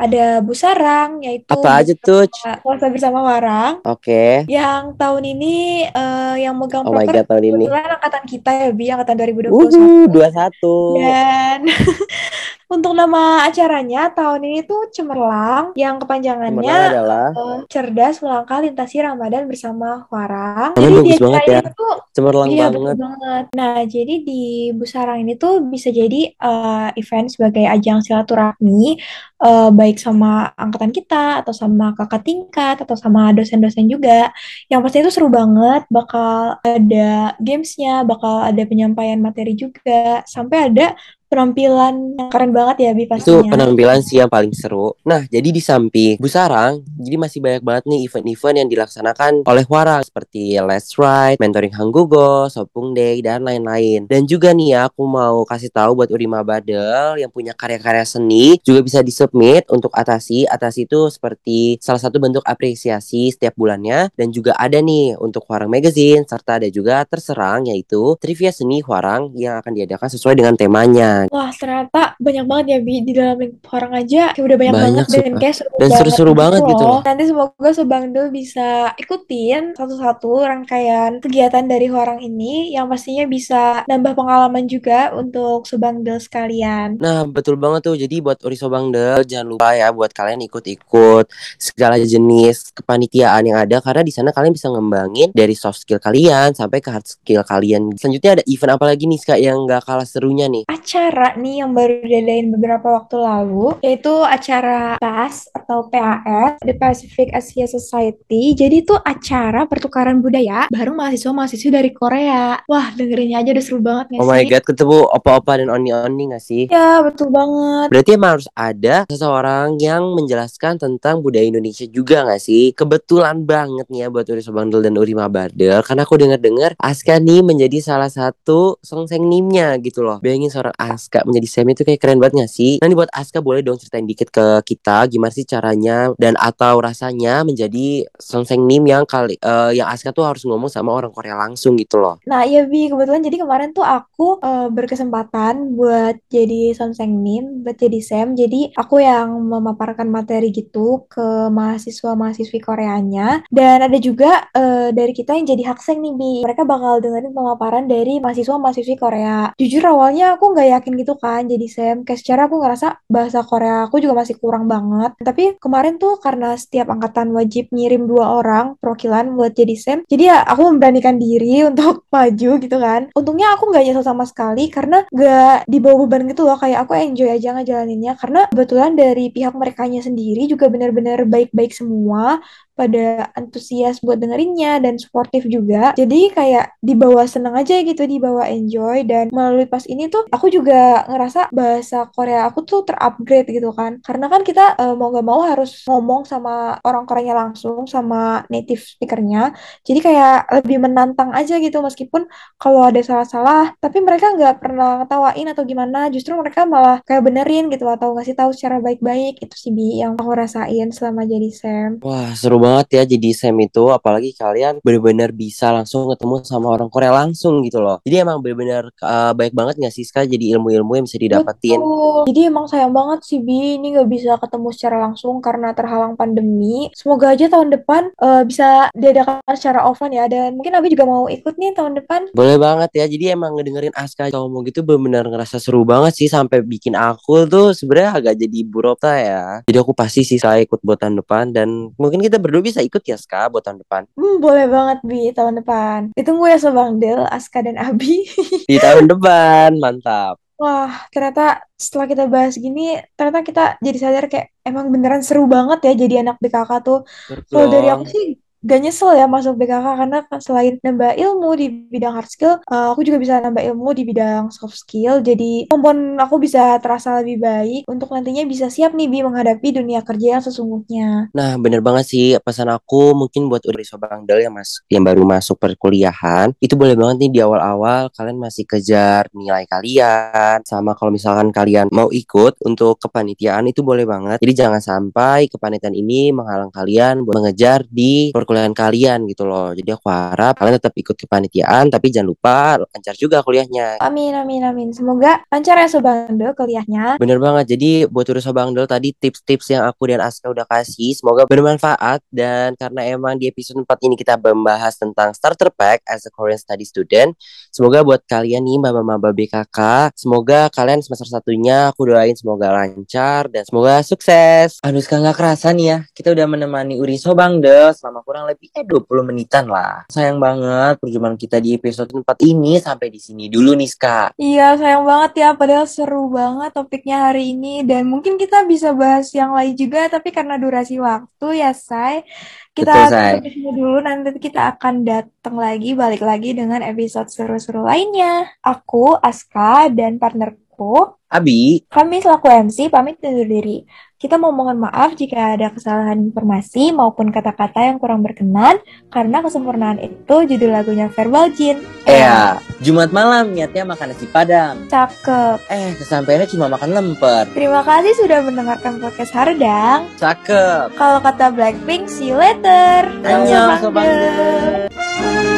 Ada 0.00 0.40
Busarang 0.40 1.20
yaitu 1.20 1.50
Apa 1.52 1.84
aja 1.84 1.92
tuh? 1.92 2.24
Puasa 2.62 2.88
bersama 2.88 3.20
Warang. 3.20 3.84
Oke. 3.84 4.46
Okay. 4.46 4.48
Yang 4.48 4.96
tahun 4.96 5.22
ini 5.36 5.54
uh, 5.92 6.36
yang 6.40 6.56
megang 6.56 6.86
oh 6.86 6.94
proker 6.94 7.20
God, 7.20 7.26
tahun 7.28 7.44
ini. 7.52 7.64
angkatan 7.68 8.24
kita 8.24 8.50
ya 8.54 8.68
Bi, 8.72 8.88
angkatan 8.88 9.16
2021. 9.18 9.52
Uhuh, 9.52 10.04
21. 10.08 11.02
Dan 11.02 11.60
Untuk 12.70 12.94
nama 12.94 13.50
acaranya 13.50 14.14
tahun 14.14 14.46
ini 14.46 14.62
tuh 14.62 14.94
Cemerlang 14.94 15.74
yang 15.74 15.98
kepanjangannya 15.98 16.70
adalah 16.70 17.34
uh, 17.34 17.66
cerdas 17.66 18.22
melangkah 18.22 18.62
lintasi 18.62 19.02
Ramadan 19.02 19.50
bersama 19.50 20.06
Warang. 20.06 20.78
jadi 20.78 20.94
bagus 21.02 21.18
di 21.18 21.18
banget 21.18 21.42
ya. 21.50 21.60
Itu, 21.66 21.88
Cemerlang 22.14 22.48
iya, 22.54 22.70
banget. 22.70 22.94
banget. 22.94 23.44
Nah, 23.58 23.82
jadi 23.82 24.14
di 24.22 24.70
Busarang 24.70 25.18
ini 25.18 25.34
tuh 25.34 25.66
bisa 25.66 25.90
jadi 25.90 26.30
uh, 26.38 26.94
event 26.94 27.26
sebagai 27.34 27.66
ajang 27.66 28.06
silaturahmi 28.06 29.02
uh, 29.42 29.74
baik 29.74 29.98
sama 29.98 30.54
angkatan 30.54 30.94
kita 30.94 31.42
atau 31.42 31.50
sama 31.50 31.90
kakak 31.98 32.22
tingkat 32.22 32.76
atau 32.86 32.94
sama 32.94 33.34
dosen-dosen 33.34 33.90
juga. 33.90 34.30
Yang 34.70 34.80
pasti 34.86 34.96
itu 35.02 35.10
seru 35.10 35.26
banget, 35.26 35.90
bakal 35.90 36.54
ada 36.62 37.34
gamesnya, 37.42 38.06
bakal 38.06 38.46
ada 38.46 38.62
penyampaian 38.62 39.18
materi 39.18 39.58
juga, 39.58 40.22
sampai 40.22 40.70
ada 40.70 40.94
penampilan 41.30 42.18
yang 42.18 42.28
keren 42.28 42.50
banget 42.50 42.76
ya 42.84 42.90
Bi 42.90 43.06
pastinya. 43.06 43.46
Itu 43.46 43.46
penampilan 43.46 44.02
sih 44.02 44.18
yang 44.18 44.26
paling 44.26 44.50
seru. 44.50 44.98
Nah, 45.06 45.22
jadi 45.30 45.54
di 45.54 45.62
samping 45.62 46.18
Busarang, 46.18 46.82
jadi 46.98 47.16
masih 47.16 47.38
banyak 47.38 47.62
banget 47.62 47.84
nih 47.86 48.00
event-event 48.10 48.56
yang 48.58 48.68
dilaksanakan 48.68 49.32
oleh 49.46 49.64
Warang 49.70 50.02
seperti 50.02 50.58
Let's 50.58 50.98
Ride, 50.98 51.38
Mentoring 51.38 51.72
Hanggugo, 51.72 52.50
Sopung 52.50 52.92
Day 52.92 53.22
dan 53.22 53.46
lain-lain. 53.46 54.10
Dan 54.10 54.26
juga 54.26 54.50
nih 54.50 54.74
ya, 54.74 54.80
aku 54.90 55.06
mau 55.06 55.46
kasih 55.46 55.70
tahu 55.70 56.02
buat 56.02 56.10
Urima 56.10 56.42
Badel 56.42 57.22
yang 57.22 57.30
punya 57.30 57.54
karya-karya 57.54 58.02
seni 58.02 58.58
juga 58.66 58.82
bisa 58.82 59.00
disubmit 59.06 59.70
untuk 59.70 59.94
Atasi. 59.94 60.50
Atasi 60.50 60.90
itu 60.90 61.06
seperti 61.08 61.78
salah 61.78 62.02
satu 62.02 62.18
bentuk 62.18 62.42
apresiasi 62.42 63.30
setiap 63.30 63.54
bulannya 63.54 64.10
dan 64.18 64.34
juga 64.34 64.58
ada 64.58 64.82
nih 64.82 65.14
untuk 65.22 65.46
Warang 65.46 65.70
Magazine 65.70 66.26
serta 66.26 66.58
ada 66.58 66.66
juga 66.66 67.06
terserang 67.06 67.70
yaitu 67.70 68.18
trivia 68.18 68.50
seni 68.50 68.82
Warang 68.82 69.30
yang 69.38 69.62
akan 69.62 69.72
diadakan 69.78 70.08
sesuai 70.10 70.34
dengan 70.34 70.58
temanya. 70.58 71.19
Wah 71.28 71.52
ternyata 71.52 72.16
banyak 72.16 72.44
banget 72.48 72.66
ya 72.72 72.78
Bi 72.80 73.04
di 73.04 73.12
dalam 73.12 73.36
lingkup 73.36 73.68
orang 73.76 73.92
aja 74.00 74.32
kayak 74.32 74.46
udah 74.48 74.56
banyak, 74.56 74.72
banyak 74.72 74.86
banget 75.04 75.06
dan 75.12 75.34
kayak 75.36 75.56
seru 75.60 75.76
dan 75.76 75.90
seru-seru 75.92 76.32
banget, 76.32 76.60
gitu 76.64 76.84
loh. 76.84 77.00
Nanti 77.04 77.22
semoga 77.28 77.70
Sobangdo 77.76 78.22
bisa 78.32 78.68
ikutin 78.96 79.74
satu-satu 79.74 80.30
rangkaian 80.46 81.18
kegiatan 81.18 81.64
dari 81.66 81.90
orang 81.90 82.22
ini 82.22 82.70
yang 82.72 82.86
pastinya 82.86 83.26
bisa 83.26 83.82
nambah 83.90 84.14
pengalaman 84.14 84.70
juga 84.70 85.10
untuk 85.12 85.66
Sobangdo 85.66 86.14
sekalian. 86.22 87.02
Nah 87.02 87.26
betul 87.26 87.58
banget 87.58 87.90
tuh 87.90 87.98
jadi 87.98 88.22
buat 88.22 88.38
Uri 88.46 88.54
Sobangdo 88.54 89.26
jangan 89.26 89.46
lupa 89.50 89.74
ya 89.74 89.90
buat 89.90 90.14
kalian 90.14 90.46
ikut-ikut 90.46 91.26
segala 91.58 91.98
jenis 91.98 92.70
kepanitiaan 92.70 93.42
yang 93.42 93.58
ada 93.58 93.82
karena 93.82 94.06
di 94.06 94.14
sana 94.14 94.30
kalian 94.30 94.54
bisa 94.54 94.70
ngembangin 94.70 95.34
dari 95.34 95.58
soft 95.58 95.82
skill 95.82 95.98
kalian 95.98 96.54
sampai 96.54 96.78
ke 96.78 96.94
hard 96.94 97.06
skill 97.08 97.42
kalian. 97.42 97.90
Selanjutnya 97.98 98.38
ada 98.38 98.44
event 98.46 98.72
apa 98.78 98.84
lagi 98.86 99.10
nih 99.10 99.18
Kak 99.18 99.40
yang 99.42 99.66
gak 99.66 99.82
kalah 99.82 100.06
serunya 100.06 100.46
nih? 100.46 100.62
Acara 100.70 101.09
acara 101.10 101.34
nih 101.42 101.66
yang 101.66 101.74
baru 101.74 102.06
diadain 102.06 102.54
beberapa 102.54 102.86
waktu 103.02 103.18
lalu, 103.18 103.74
yaitu 103.82 104.14
acara 104.22 104.94
PAS 105.02 105.50
atau 105.50 105.90
PAS, 105.90 106.62
The 106.62 106.78
Pacific 106.78 107.34
Asia 107.34 107.66
Society. 107.66 108.54
Jadi 108.54 108.86
itu 108.86 108.94
acara 108.94 109.66
pertukaran 109.66 110.22
budaya 110.22 110.70
bareng 110.70 110.94
mahasiswa-mahasiswi 110.94 111.70
dari 111.74 111.90
Korea. 111.90 112.62
Wah, 112.70 112.94
dengerinnya 112.94 113.42
aja 113.42 113.50
udah 113.50 113.64
seru 113.66 113.82
banget 113.82 114.14
gak 114.14 114.22
oh 114.22 114.22
sih? 114.22 114.30
Oh 114.30 114.38
my 114.38 114.42
god, 114.46 114.62
ketemu 114.62 114.98
opa-opa 115.10 115.52
dan 115.58 115.68
oni-oni 115.74 116.30
gak 116.30 116.44
sih? 116.46 116.70
Ya, 116.70 117.02
betul 117.02 117.34
banget. 117.34 117.90
Berarti 117.90 118.10
emang 118.14 118.30
harus 118.38 118.48
ada 118.54 118.96
seseorang 119.10 119.82
yang 119.82 120.14
menjelaskan 120.14 120.78
tentang 120.78 121.26
budaya 121.26 121.42
Indonesia 121.42 121.90
juga 121.90 122.22
gak 122.22 122.38
sih? 122.38 122.70
Kebetulan 122.70 123.42
banget 123.42 123.90
nih 123.90 124.06
ya 124.06 124.14
buat 124.14 124.30
Uri 124.30 124.46
Sobandel 124.46 124.86
dan 124.86 124.94
Uri 124.94 125.18
Mabardel, 125.18 125.82
karena 125.82 126.06
aku 126.06 126.14
dengar-dengar 126.22 126.78
Aska 126.78 127.18
nih 127.18 127.42
menjadi 127.42 127.82
salah 127.82 128.06
satu 128.06 128.78
songseng 128.78 129.26
nimnya 129.26 129.74
gitu 129.82 130.06
loh. 130.06 130.22
Bayangin 130.22 130.54
seorang 130.54 130.76
Aska 130.78 130.99
Aska 131.00 131.24
menjadi 131.24 131.48
Semi 131.48 131.72
itu 131.72 131.88
kayak 131.88 131.96
keren 131.96 132.20
banget 132.20 132.44
gak 132.44 132.52
sih? 132.52 132.76
Nanti 132.84 132.92
buat 132.92 133.08
Aska 133.16 133.40
boleh 133.40 133.64
dong 133.64 133.80
ceritain 133.80 134.04
dikit 134.04 134.28
ke 134.28 134.60
kita 134.68 135.08
gimana 135.08 135.32
sih 135.32 135.48
caranya 135.48 136.12
dan 136.20 136.36
atau 136.36 136.76
rasanya 136.84 137.40
menjadi 137.40 138.04
Songseng 138.20 138.68
Nim 138.68 138.84
yang 138.84 139.08
kali 139.08 139.40
uh, 139.40 139.72
yang 139.72 139.88
Aska 139.88 140.12
tuh 140.12 140.28
harus 140.28 140.44
ngomong 140.44 140.68
sama 140.68 140.92
orang 140.92 141.08
Korea 141.08 141.40
langsung 141.40 141.80
gitu 141.80 141.96
loh. 141.96 142.20
Nah 142.28 142.44
iya 142.44 142.68
Bi 142.68 142.92
kebetulan 142.92 143.24
jadi 143.24 143.40
kemarin 143.40 143.72
tuh 143.72 143.86
aku 143.86 144.36
uh, 144.44 144.68
berkesempatan 144.68 145.72
buat 145.72 146.20
jadi 146.28 146.76
Songseng 146.76 147.24
Nim, 147.24 147.64
buat 147.64 147.80
jadi 147.80 147.98
Sam. 148.04 148.36
Jadi 148.36 148.76
aku 148.76 149.00
yang 149.00 149.32
memaparkan 149.40 150.12
materi 150.12 150.52
gitu 150.52 151.08
ke 151.08 151.48
mahasiswa-mahasiswi 151.48 152.60
Koreanya 152.60 153.40
dan 153.48 153.80
ada 153.86 153.96
juga 153.96 154.50
uh, 154.52 154.92
dari 154.92 155.16
kita 155.16 155.38
yang 155.38 155.48
jadi 155.48 155.72
Hakseng 155.72 156.02
nih 156.02 156.14
Bi. 156.18 156.32
Mereka 156.44 156.68
bakal 156.68 157.00
dengerin 157.00 157.32
pemaparan 157.32 157.86
dari 157.86 158.18
mahasiswa-mahasiswi 158.20 158.96
Korea. 158.98 159.54
Jujur 159.56 159.86
awalnya 159.86 160.36
aku 160.36 160.52
nggak 160.52 160.68
yakin 160.80 160.89
gitu 160.98 161.14
kan. 161.18 161.46
Jadi 161.46 161.66
Sam 161.70 161.96
kayak 162.02 162.20
secara 162.20 162.46
aku 162.48 162.58
ngerasa 162.58 163.06
bahasa 163.06 163.44
Korea 163.46 163.86
aku 163.86 164.02
juga 164.02 164.24
masih 164.24 164.36
kurang 164.40 164.66
banget. 164.66 165.14
Tapi 165.20 165.60
kemarin 165.60 166.00
tuh 166.02 166.18
karena 166.18 166.56
setiap 166.58 166.90
angkatan 166.90 167.30
wajib 167.36 167.70
ngirim 167.70 168.08
dua 168.10 168.40
orang 168.40 168.74
perwakilan 168.80 169.34
buat 169.36 169.52
jadi 169.54 169.74
Sam 169.78 169.98
jadi 170.08 170.22
ya 170.34 170.38
aku 170.42 170.74
memberanikan 170.74 171.16
diri 171.20 171.62
untuk 171.70 172.08
maju 172.10 172.50
gitu 172.58 172.76
kan. 172.80 173.12
Untungnya 173.14 173.54
aku 173.54 173.70
nggak 173.70 173.84
nyesel 173.86 174.04
sama 174.06 174.24
sekali 174.26 174.66
karena 174.72 175.06
gak 175.12 175.70
dibawa 175.70 176.06
beban 176.06 176.26
gitu 176.26 176.42
loh. 176.48 176.58
Kayak 176.58 176.88
aku 176.88 176.92
enjoy 176.98 177.30
aja 177.30 177.54
ngejalaninnya. 177.54 178.18
Karena 178.18 178.48
kebetulan 178.50 178.98
dari 178.98 179.30
pihak 179.30 179.54
mereka 179.54 179.86
sendiri 179.90 180.46
juga 180.46 180.70
benar-benar 180.72 181.26
baik-baik 181.26 181.74
semua 181.74 182.38
pada 182.80 183.28
antusias 183.36 184.00
buat 184.00 184.16
dengerinnya 184.16 184.80
dan 184.80 184.96
sportif 184.96 185.44
juga. 185.44 185.92
Jadi 186.00 186.32
kayak 186.32 186.80
dibawa 186.80 187.28
seneng 187.28 187.52
aja 187.52 187.76
gitu, 187.84 188.08
dibawa 188.08 188.48
enjoy 188.48 189.04
dan 189.04 189.28
melalui 189.28 189.68
pas 189.68 189.84
ini 189.84 190.08
tuh 190.08 190.24
aku 190.32 190.48
juga 190.48 191.04
ngerasa 191.04 191.52
bahasa 191.52 192.08
Korea 192.08 192.48
aku 192.48 192.64
tuh 192.64 192.88
terupgrade 192.88 193.52
gitu 193.52 193.76
kan. 193.76 194.00
Karena 194.00 194.32
kan 194.32 194.40
kita 194.40 194.80
uh, 194.80 194.96
mau 194.96 195.12
gak 195.12 195.26
mau 195.28 195.44
harus 195.44 195.84
ngomong 195.84 196.24
sama 196.24 196.80
orang 196.80 197.04
Koreanya 197.04 197.36
langsung 197.36 197.84
sama 197.84 198.46
native 198.48 198.80
speakernya. 198.80 199.52
Jadi 199.84 200.00
kayak 200.00 200.48
lebih 200.62 200.80
menantang 200.80 201.36
aja 201.36 201.60
gitu 201.60 201.84
meskipun 201.84 202.24
kalau 202.56 202.88
ada 202.88 203.02
salah-salah, 203.04 203.76
tapi 203.82 204.00
mereka 204.00 204.32
nggak 204.32 204.62
pernah 204.62 205.02
ngetawain 205.04 205.46
atau 205.52 205.66
gimana. 205.66 206.08
Justru 206.08 206.32
mereka 206.38 206.64
malah 206.64 207.02
kayak 207.04 207.26
benerin 207.26 207.68
gitu 207.68 207.84
atau 207.90 208.14
ngasih 208.16 208.38
tahu 208.38 208.54
secara 208.54 208.78
baik-baik. 208.78 209.42
Itu 209.42 209.54
sih 209.58 209.72
Bi 209.74 210.00
yang 210.00 210.14
aku 210.16 210.32
rasain 210.32 210.88
selama 210.94 211.26
jadi 211.26 211.50
Sam. 211.50 211.90
Wah, 212.06 212.30
seru 212.38 212.62
banget 212.62 212.69
ya 212.90 213.02
jadi 213.06 213.30
Sam 213.34 213.58
itu. 213.62 213.88
Apalagi 213.90 214.34
kalian 214.34 214.82
benar-benar 214.84 215.30
bisa 215.34 215.70
langsung 215.70 216.10
ketemu 216.10 216.42
sama 216.44 216.74
orang 216.74 216.90
Korea 216.90 217.14
langsung 217.14 217.62
gitu 217.62 217.78
loh. 217.80 218.02
Jadi 218.04 218.16
emang 218.22 218.42
benar-benar 218.42 218.90
uh, 219.00 219.32
baik 219.34 219.54
banget 219.54 219.78
nggak 219.78 219.94
sih 219.94 220.04
Ska 220.06 220.26
jadi 220.26 220.58
ilmu-ilmu 220.58 220.98
yang 220.98 221.06
bisa 221.06 221.18
didapetin. 221.18 221.78
Betul. 221.78 222.22
Jadi 222.30 222.40
emang 222.50 222.66
sayang 222.66 222.92
banget 222.92 223.20
sih 223.26 223.38
Bi 223.40 223.78
ini 223.78 223.94
nggak 223.94 224.08
bisa 224.10 224.36
ketemu 224.42 224.68
secara 224.74 224.96
langsung 225.00 225.38
karena 225.38 225.70
terhalang 225.72 226.18
pandemi. 226.18 226.90
Semoga 226.92 227.32
aja 227.32 227.46
tahun 227.46 227.70
depan 227.74 228.10
uh, 228.18 228.42
bisa 228.42 228.90
diadakan 228.94 229.38
secara 229.54 229.86
offline 229.86 230.16
ya. 230.16 230.26
Dan 230.26 230.58
mungkin 230.58 230.74
Abi 230.74 230.92
juga 230.92 231.06
mau 231.06 231.30
ikut 231.30 231.54
nih 231.54 231.72
tahun 231.74 231.98
depan. 232.02 232.34
Boleh 232.34 232.56
banget 232.58 232.90
ya. 232.96 233.06
Jadi 233.06 233.24
emang 233.32 233.54
ngedengerin 233.56 233.94
Aska 233.94 234.30
ngomong 234.30 234.66
gitu 234.66 234.82
benar-benar 234.82 235.26
ngerasa 235.30 235.62
seru 235.62 235.82
banget 235.86 236.12
sih 236.16 236.28
sampai 236.28 236.62
bikin 236.62 236.94
aku 236.94 237.46
tuh 237.46 237.72
sebenarnya 237.74 238.10
agak 238.18 238.34
jadi 238.40 238.58
rota 238.70 239.12
ya. 239.14 239.44
Jadi 239.66 239.78
aku 239.78 239.92
pasti 239.92 240.24
sih 240.24 240.40
saya 240.40 240.62
ikut 240.64 240.80
buat 240.80 240.98
tahun 241.00 241.20
depan 241.20 241.52
dan 241.54 241.92
mungkin 241.96 242.20
kita 242.24 242.40
berdua 242.40 242.59
bisa 242.60 242.80
ikut 242.84 243.02
ya 243.04 243.16
Ska 243.16 243.48
buat 243.48 243.64
tahun 243.64 243.80
depan. 243.82 244.06
Hmm, 244.14 244.36
boleh 244.38 244.66
banget 244.68 244.98
Bi 245.04 245.32
tahun 245.34 245.60
depan. 245.64 246.14
Ditunggu 246.14 246.44
ya 246.48 246.58
Sobang 246.60 247.00
Del, 247.00 247.24
Aska 247.28 247.64
dan 247.64 247.76
Abi. 247.80 248.24
Di 248.70 248.76
tahun 248.78 249.08
depan, 249.08 249.76
mantap. 249.80 250.36
Wah, 250.60 251.08
ternyata 251.08 251.64
setelah 251.80 252.04
kita 252.04 252.24
bahas 252.28 252.60
gini, 252.60 253.00
ternyata 253.16 253.40
kita 253.40 253.64
jadi 253.80 253.96
sadar 253.96 254.24
kayak 254.28 254.52
emang 254.60 254.92
beneran 254.92 255.24
seru 255.24 255.48
banget 255.48 255.80
ya 255.88 255.92
jadi 255.96 256.14
anak 256.20 256.36
BKK 256.36 256.70
tuh. 256.84 257.00
Kalau 257.48 257.66
dari 257.72 257.88
aku 257.88 258.04
sih 258.04 258.36
gak 258.60 258.80
nyesel 258.84 259.16
ya 259.16 259.24
masuk 259.24 259.56
BKK 259.56 259.86
karena 260.04 260.18
selain 260.36 260.76
nambah 260.84 261.16
ilmu 261.16 261.50
di 261.56 261.66
bidang 261.88 262.12
hard 262.12 262.28
skill, 262.28 262.54
uh, 262.68 262.92
aku 262.92 263.00
juga 263.08 263.16
bisa 263.16 263.40
nambah 263.40 263.64
ilmu 263.72 263.90
di 263.96 264.04
bidang 264.04 264.52
soft 264.52 264.76
skill. 264.76 265.24
Jadi 265.24 265.72
kemampuan 265.72 266.20
aku 266.20 266.36
bisa 266.36 266.76
terasa 266.76 267.24
lebih 267.24 267.40
baik 267.40 267.88
untuk 267.88 268.12
nantinya 268.12 268.44
bisa 268.44 268.68
siap 268.68 268.92
nih 268.92 269.08
Bi 269.08 269.24
menghadapi 269.24 269.80
dunia 269.80 270.04
kerja 270.04 270.38
yang 270.38 270.44
sesungguhnya. 270.44 271.32
Nah 271.32 271.56
bener 271.56 271.80
banget 271.80 272.04
sih 272.06 272.36
pesan 272.44 272.68
aku 272.68 273.16
mungkin 273.16 273.48
buat 273.48 273.64
Uri 273.64 273.82
Sobang 273.82 274.28
Del 274.28 274.44
yang 274.44 274.52
mas 274.52 274.84
yang 274.92 275.02
baru 275.02 275.24
masuk 275.24 275.56
perkuliahan 275.56 276.52
itu 276.60 276.76
boleh 276.76 276.94
banget 276.94 277.26
nih 277.26 277.30
di 277.32 277.40
awal-awal 277.40 278.12
kalian 278.12 278.36
masih 278.36 278.68
kejar 278.68 279.26
nilai 279.32 279.64
kalian 279.66 280.60
sama 280.68 280.92
kalau 280.92 281.08
misalkan 281.08 281.48
kalian 281.48 281.88
mau 281.90 282.12
ikut 282.12 282.60
untuk 282.62 283.00
kepanitiaan 283.00 283.72
itu 283.72 283.80
boleh 283.80 284.04
banget. 284.04 284.38
Jadi 284.38 284.52
jangan 284.52 284.84
sampai 284.84 285.48
kepanitiaan 285.48 285.96
ini 285.96 286.30
menghalang 286.30 286.68
kalian 286.70 287.24
buat 287.24 287.40
mengejar 287.40 287.88
di 287.88 288.30
perkuliahan 288.30 288.49
perkuliahan 288.50 288.74
kalian 288.74 289.30
gitu 289.30 289.46
loh. 289.46 289.70
Jadi 289.70 289.94
aku 289.94 290.10
harap 290.10 290.58
kalian 290.58 290.82
tetap 290.82 290.90
ikut 290.98 291.14
kepanitiaan 291.14 291.86
tapi 291.86 292.10
jangan 292.10 292.34
lupa 292.34 292.82
lancar 292.82 293.14
juga 293.14 293.46
kuliahnya. 293.46 294.02
Amin 294.02 294.34
amin 294.34 294.66
amin. 294.66 294.90
Semoga 294.90 295.46
lancar 295.46 295.78
ya 295.78 295.86
Sobangdo 295.86 296.50
kuliahnya. 296.58 297.22
Bener 297.22 297.38
banget. 297.38 297.78
Jadi 297.78 298.10
buat 298.10 298.26
Uru 298.26 298.42
Sobangdo 298.42 298.82
tadi 298.90 299.14
tips-tips 299.14 299.70
yang 299.70 299.86
aku 299.86 300.10
dan 300.10 300.18
Aska 300.18 300.50
udah 300.50 300.66
kasih 300.66 301.14
semoga 301.14 301.46
bermanfaat 301.46 302.26
dan 302.34 302.74
karena 302.74 303.06
emang 303.06 303.38
di 303.38 303.46
episode 303.46 303.78
4 303.86 303.86
ini 304.10 304.18
kita 304.18 304.34
membahas 304.34 304.98
tentang 304.98 305.30
starter 305.30 305.70
pack 305.70 306.02
as 306.10 306.26
a 306.26 306.30
Korean 306.34 306.58
study 306.58 306.82
student. 306.82 307.38
Semoga 307.70 308.02
buat 308.02 308.26
kalian 308.26 308.66
nih 308.66 308.82
maba-maba 308.82 309.30
BKK, 309.30 310.10
semoga 310.18 310.66
kalian 310.74 311.06
semester 311.06 311.30
satunya 311.30 311.94
aku 311.94 312.10
doain 312.10 312.34
semoga 312.34 312.74
lancar 312.74 313.46
dan 313.46 313.62
semoga 313.62 314.02
sukses. 314.02 314.82
Aduh 314.82 314.98
sekarang 314.98 315.30
gak 315.30 315.38
kerasa 315.38 315.70
nih 315.70 315.86
ya, 315.86 315.98
kita 316.16 316.34
udah 316.34 316.46
menemani 316.50 316.98
Uri 316.98 317.20
Sobangdo 317.20 317.92
selama 317.94 318.24
kurang 318.26 318.39
kurang 318.40 318.56
lebih 318.56 318.68
eh 318.72 318.84
20 318.88 319.28
menitan 319.28 319.64
lah. 319.68 320.08
Sayang 320.08 320.40
banget 320.40 320.96
perjumpaan 320.96 321.36
kita 321.36 321.60
di 321.60 321.76
episode 321.76 322.08
4 322.08 322.24
ini 322.48 322.80
sampai 322.80 323.12
di 323.12 323.20
sini 323.20 323.52
dulu 323.52 323.76
nih 323.76 323.90
Ska. 323.92 324.32
Iya 324.40 324.80
sayang 324.80 325.04
banget 325.04 325.32
ya 325.44 325.48
padahal 325.52 325.84
seru 325.84 326.32
banget 326.32 326.72
topiknya 326.72 327.28
hari 327.28 327.52
ini 327.52 327.84
dan 327.84 328.08
mungkin 328.08 328.40
kita 328.40 328.64
bisa 328.64 328.96
bahas 328.96 329.28
yang 329.36 329.52
lain 329.52 329.76
juga 329.76 330.08
tapi 330.08 330.32
karena 330.32 330.56
durasi 330.56 330.96
waktu 330.96 331.60
ya 331.60 331.76
Say 331.76 332.24
kita 332.72 333.12
Betul, 333.42 333.76
dulu 333.76 333.98
nanti 334.00 334.30
kita 334.40 334.72
akan 334.78 335.04
datang 335.04 335.58
lagi 335.58 335.92
balik 335.92 336.22
lagi 336.24 336.56
dengan 336.56 336.80
episode 336.80 337.28
seru-seru 337.28 337.84
lainnya. 337.84 338.48
Aku 338.64 339.20
Aska 339.20 339.92
dan 339.92 340.16
partnerku 340.16 340.69
Abi. 341.30 341.86
Kami 341.86 342.18
selaku 342.18 342.50
MC 342.50 342.90
pamit 342.90 343.22
undur 343.22 343.46
diri. 343.46 343.86
Kita 344.20 344.36
mau 344.36 344.52
mohon 344.52 344.84
maaf 344.84 345.16
jika 345.16 345.56
ada 345.56 345.72
kesalahan 345.72 346.20
informasi 346.28 346.92
maupun 346.92 347.32
kata-kata 347.32 347.88
yang 347.88 347.96
kurang 347.96 348.20
berkenan 348.20 348.76
karena 349.08 349.40
kesempurnaan 349.40 349.96
itu 349.96 350.44
judul 350.44 350.76
lagunya 350.76 351.08
Verbal 351.08 351.48
Jin. 351.56 351.80
Iya, 352.04 352.60
Jumat 352.84 353.16
malam 353.16 353.56
niatnya 353.56 353.88
makan 353.88 354.12
nasi 354.12 354.28
padang. 354.28 354.84
Cakep. 354.92 355.64
Eh, 355.72 355.96
kesampaiannya 355.96 356.52
cuma 356.52 356.68
makan 356.68 356.90
lemper. 356.92 357.48
Terima 357.56 357.80
kasih 357.80 358.12
sudah 358.20 358.44
mendengarkan 358.44 359.00
podcast 359.00 359.32
Hardang. 359.32 360.04
Cakep. 360.20 360.92
Kalau 361.00 361.18
kata 361.24 361.48
Blackpink, 361.56 362.10
see 362.10 362.28
you 362.28 362.36
later. 362.36 363.08
Annyeong, 363.24 363.80
Sobat 363.80 365.48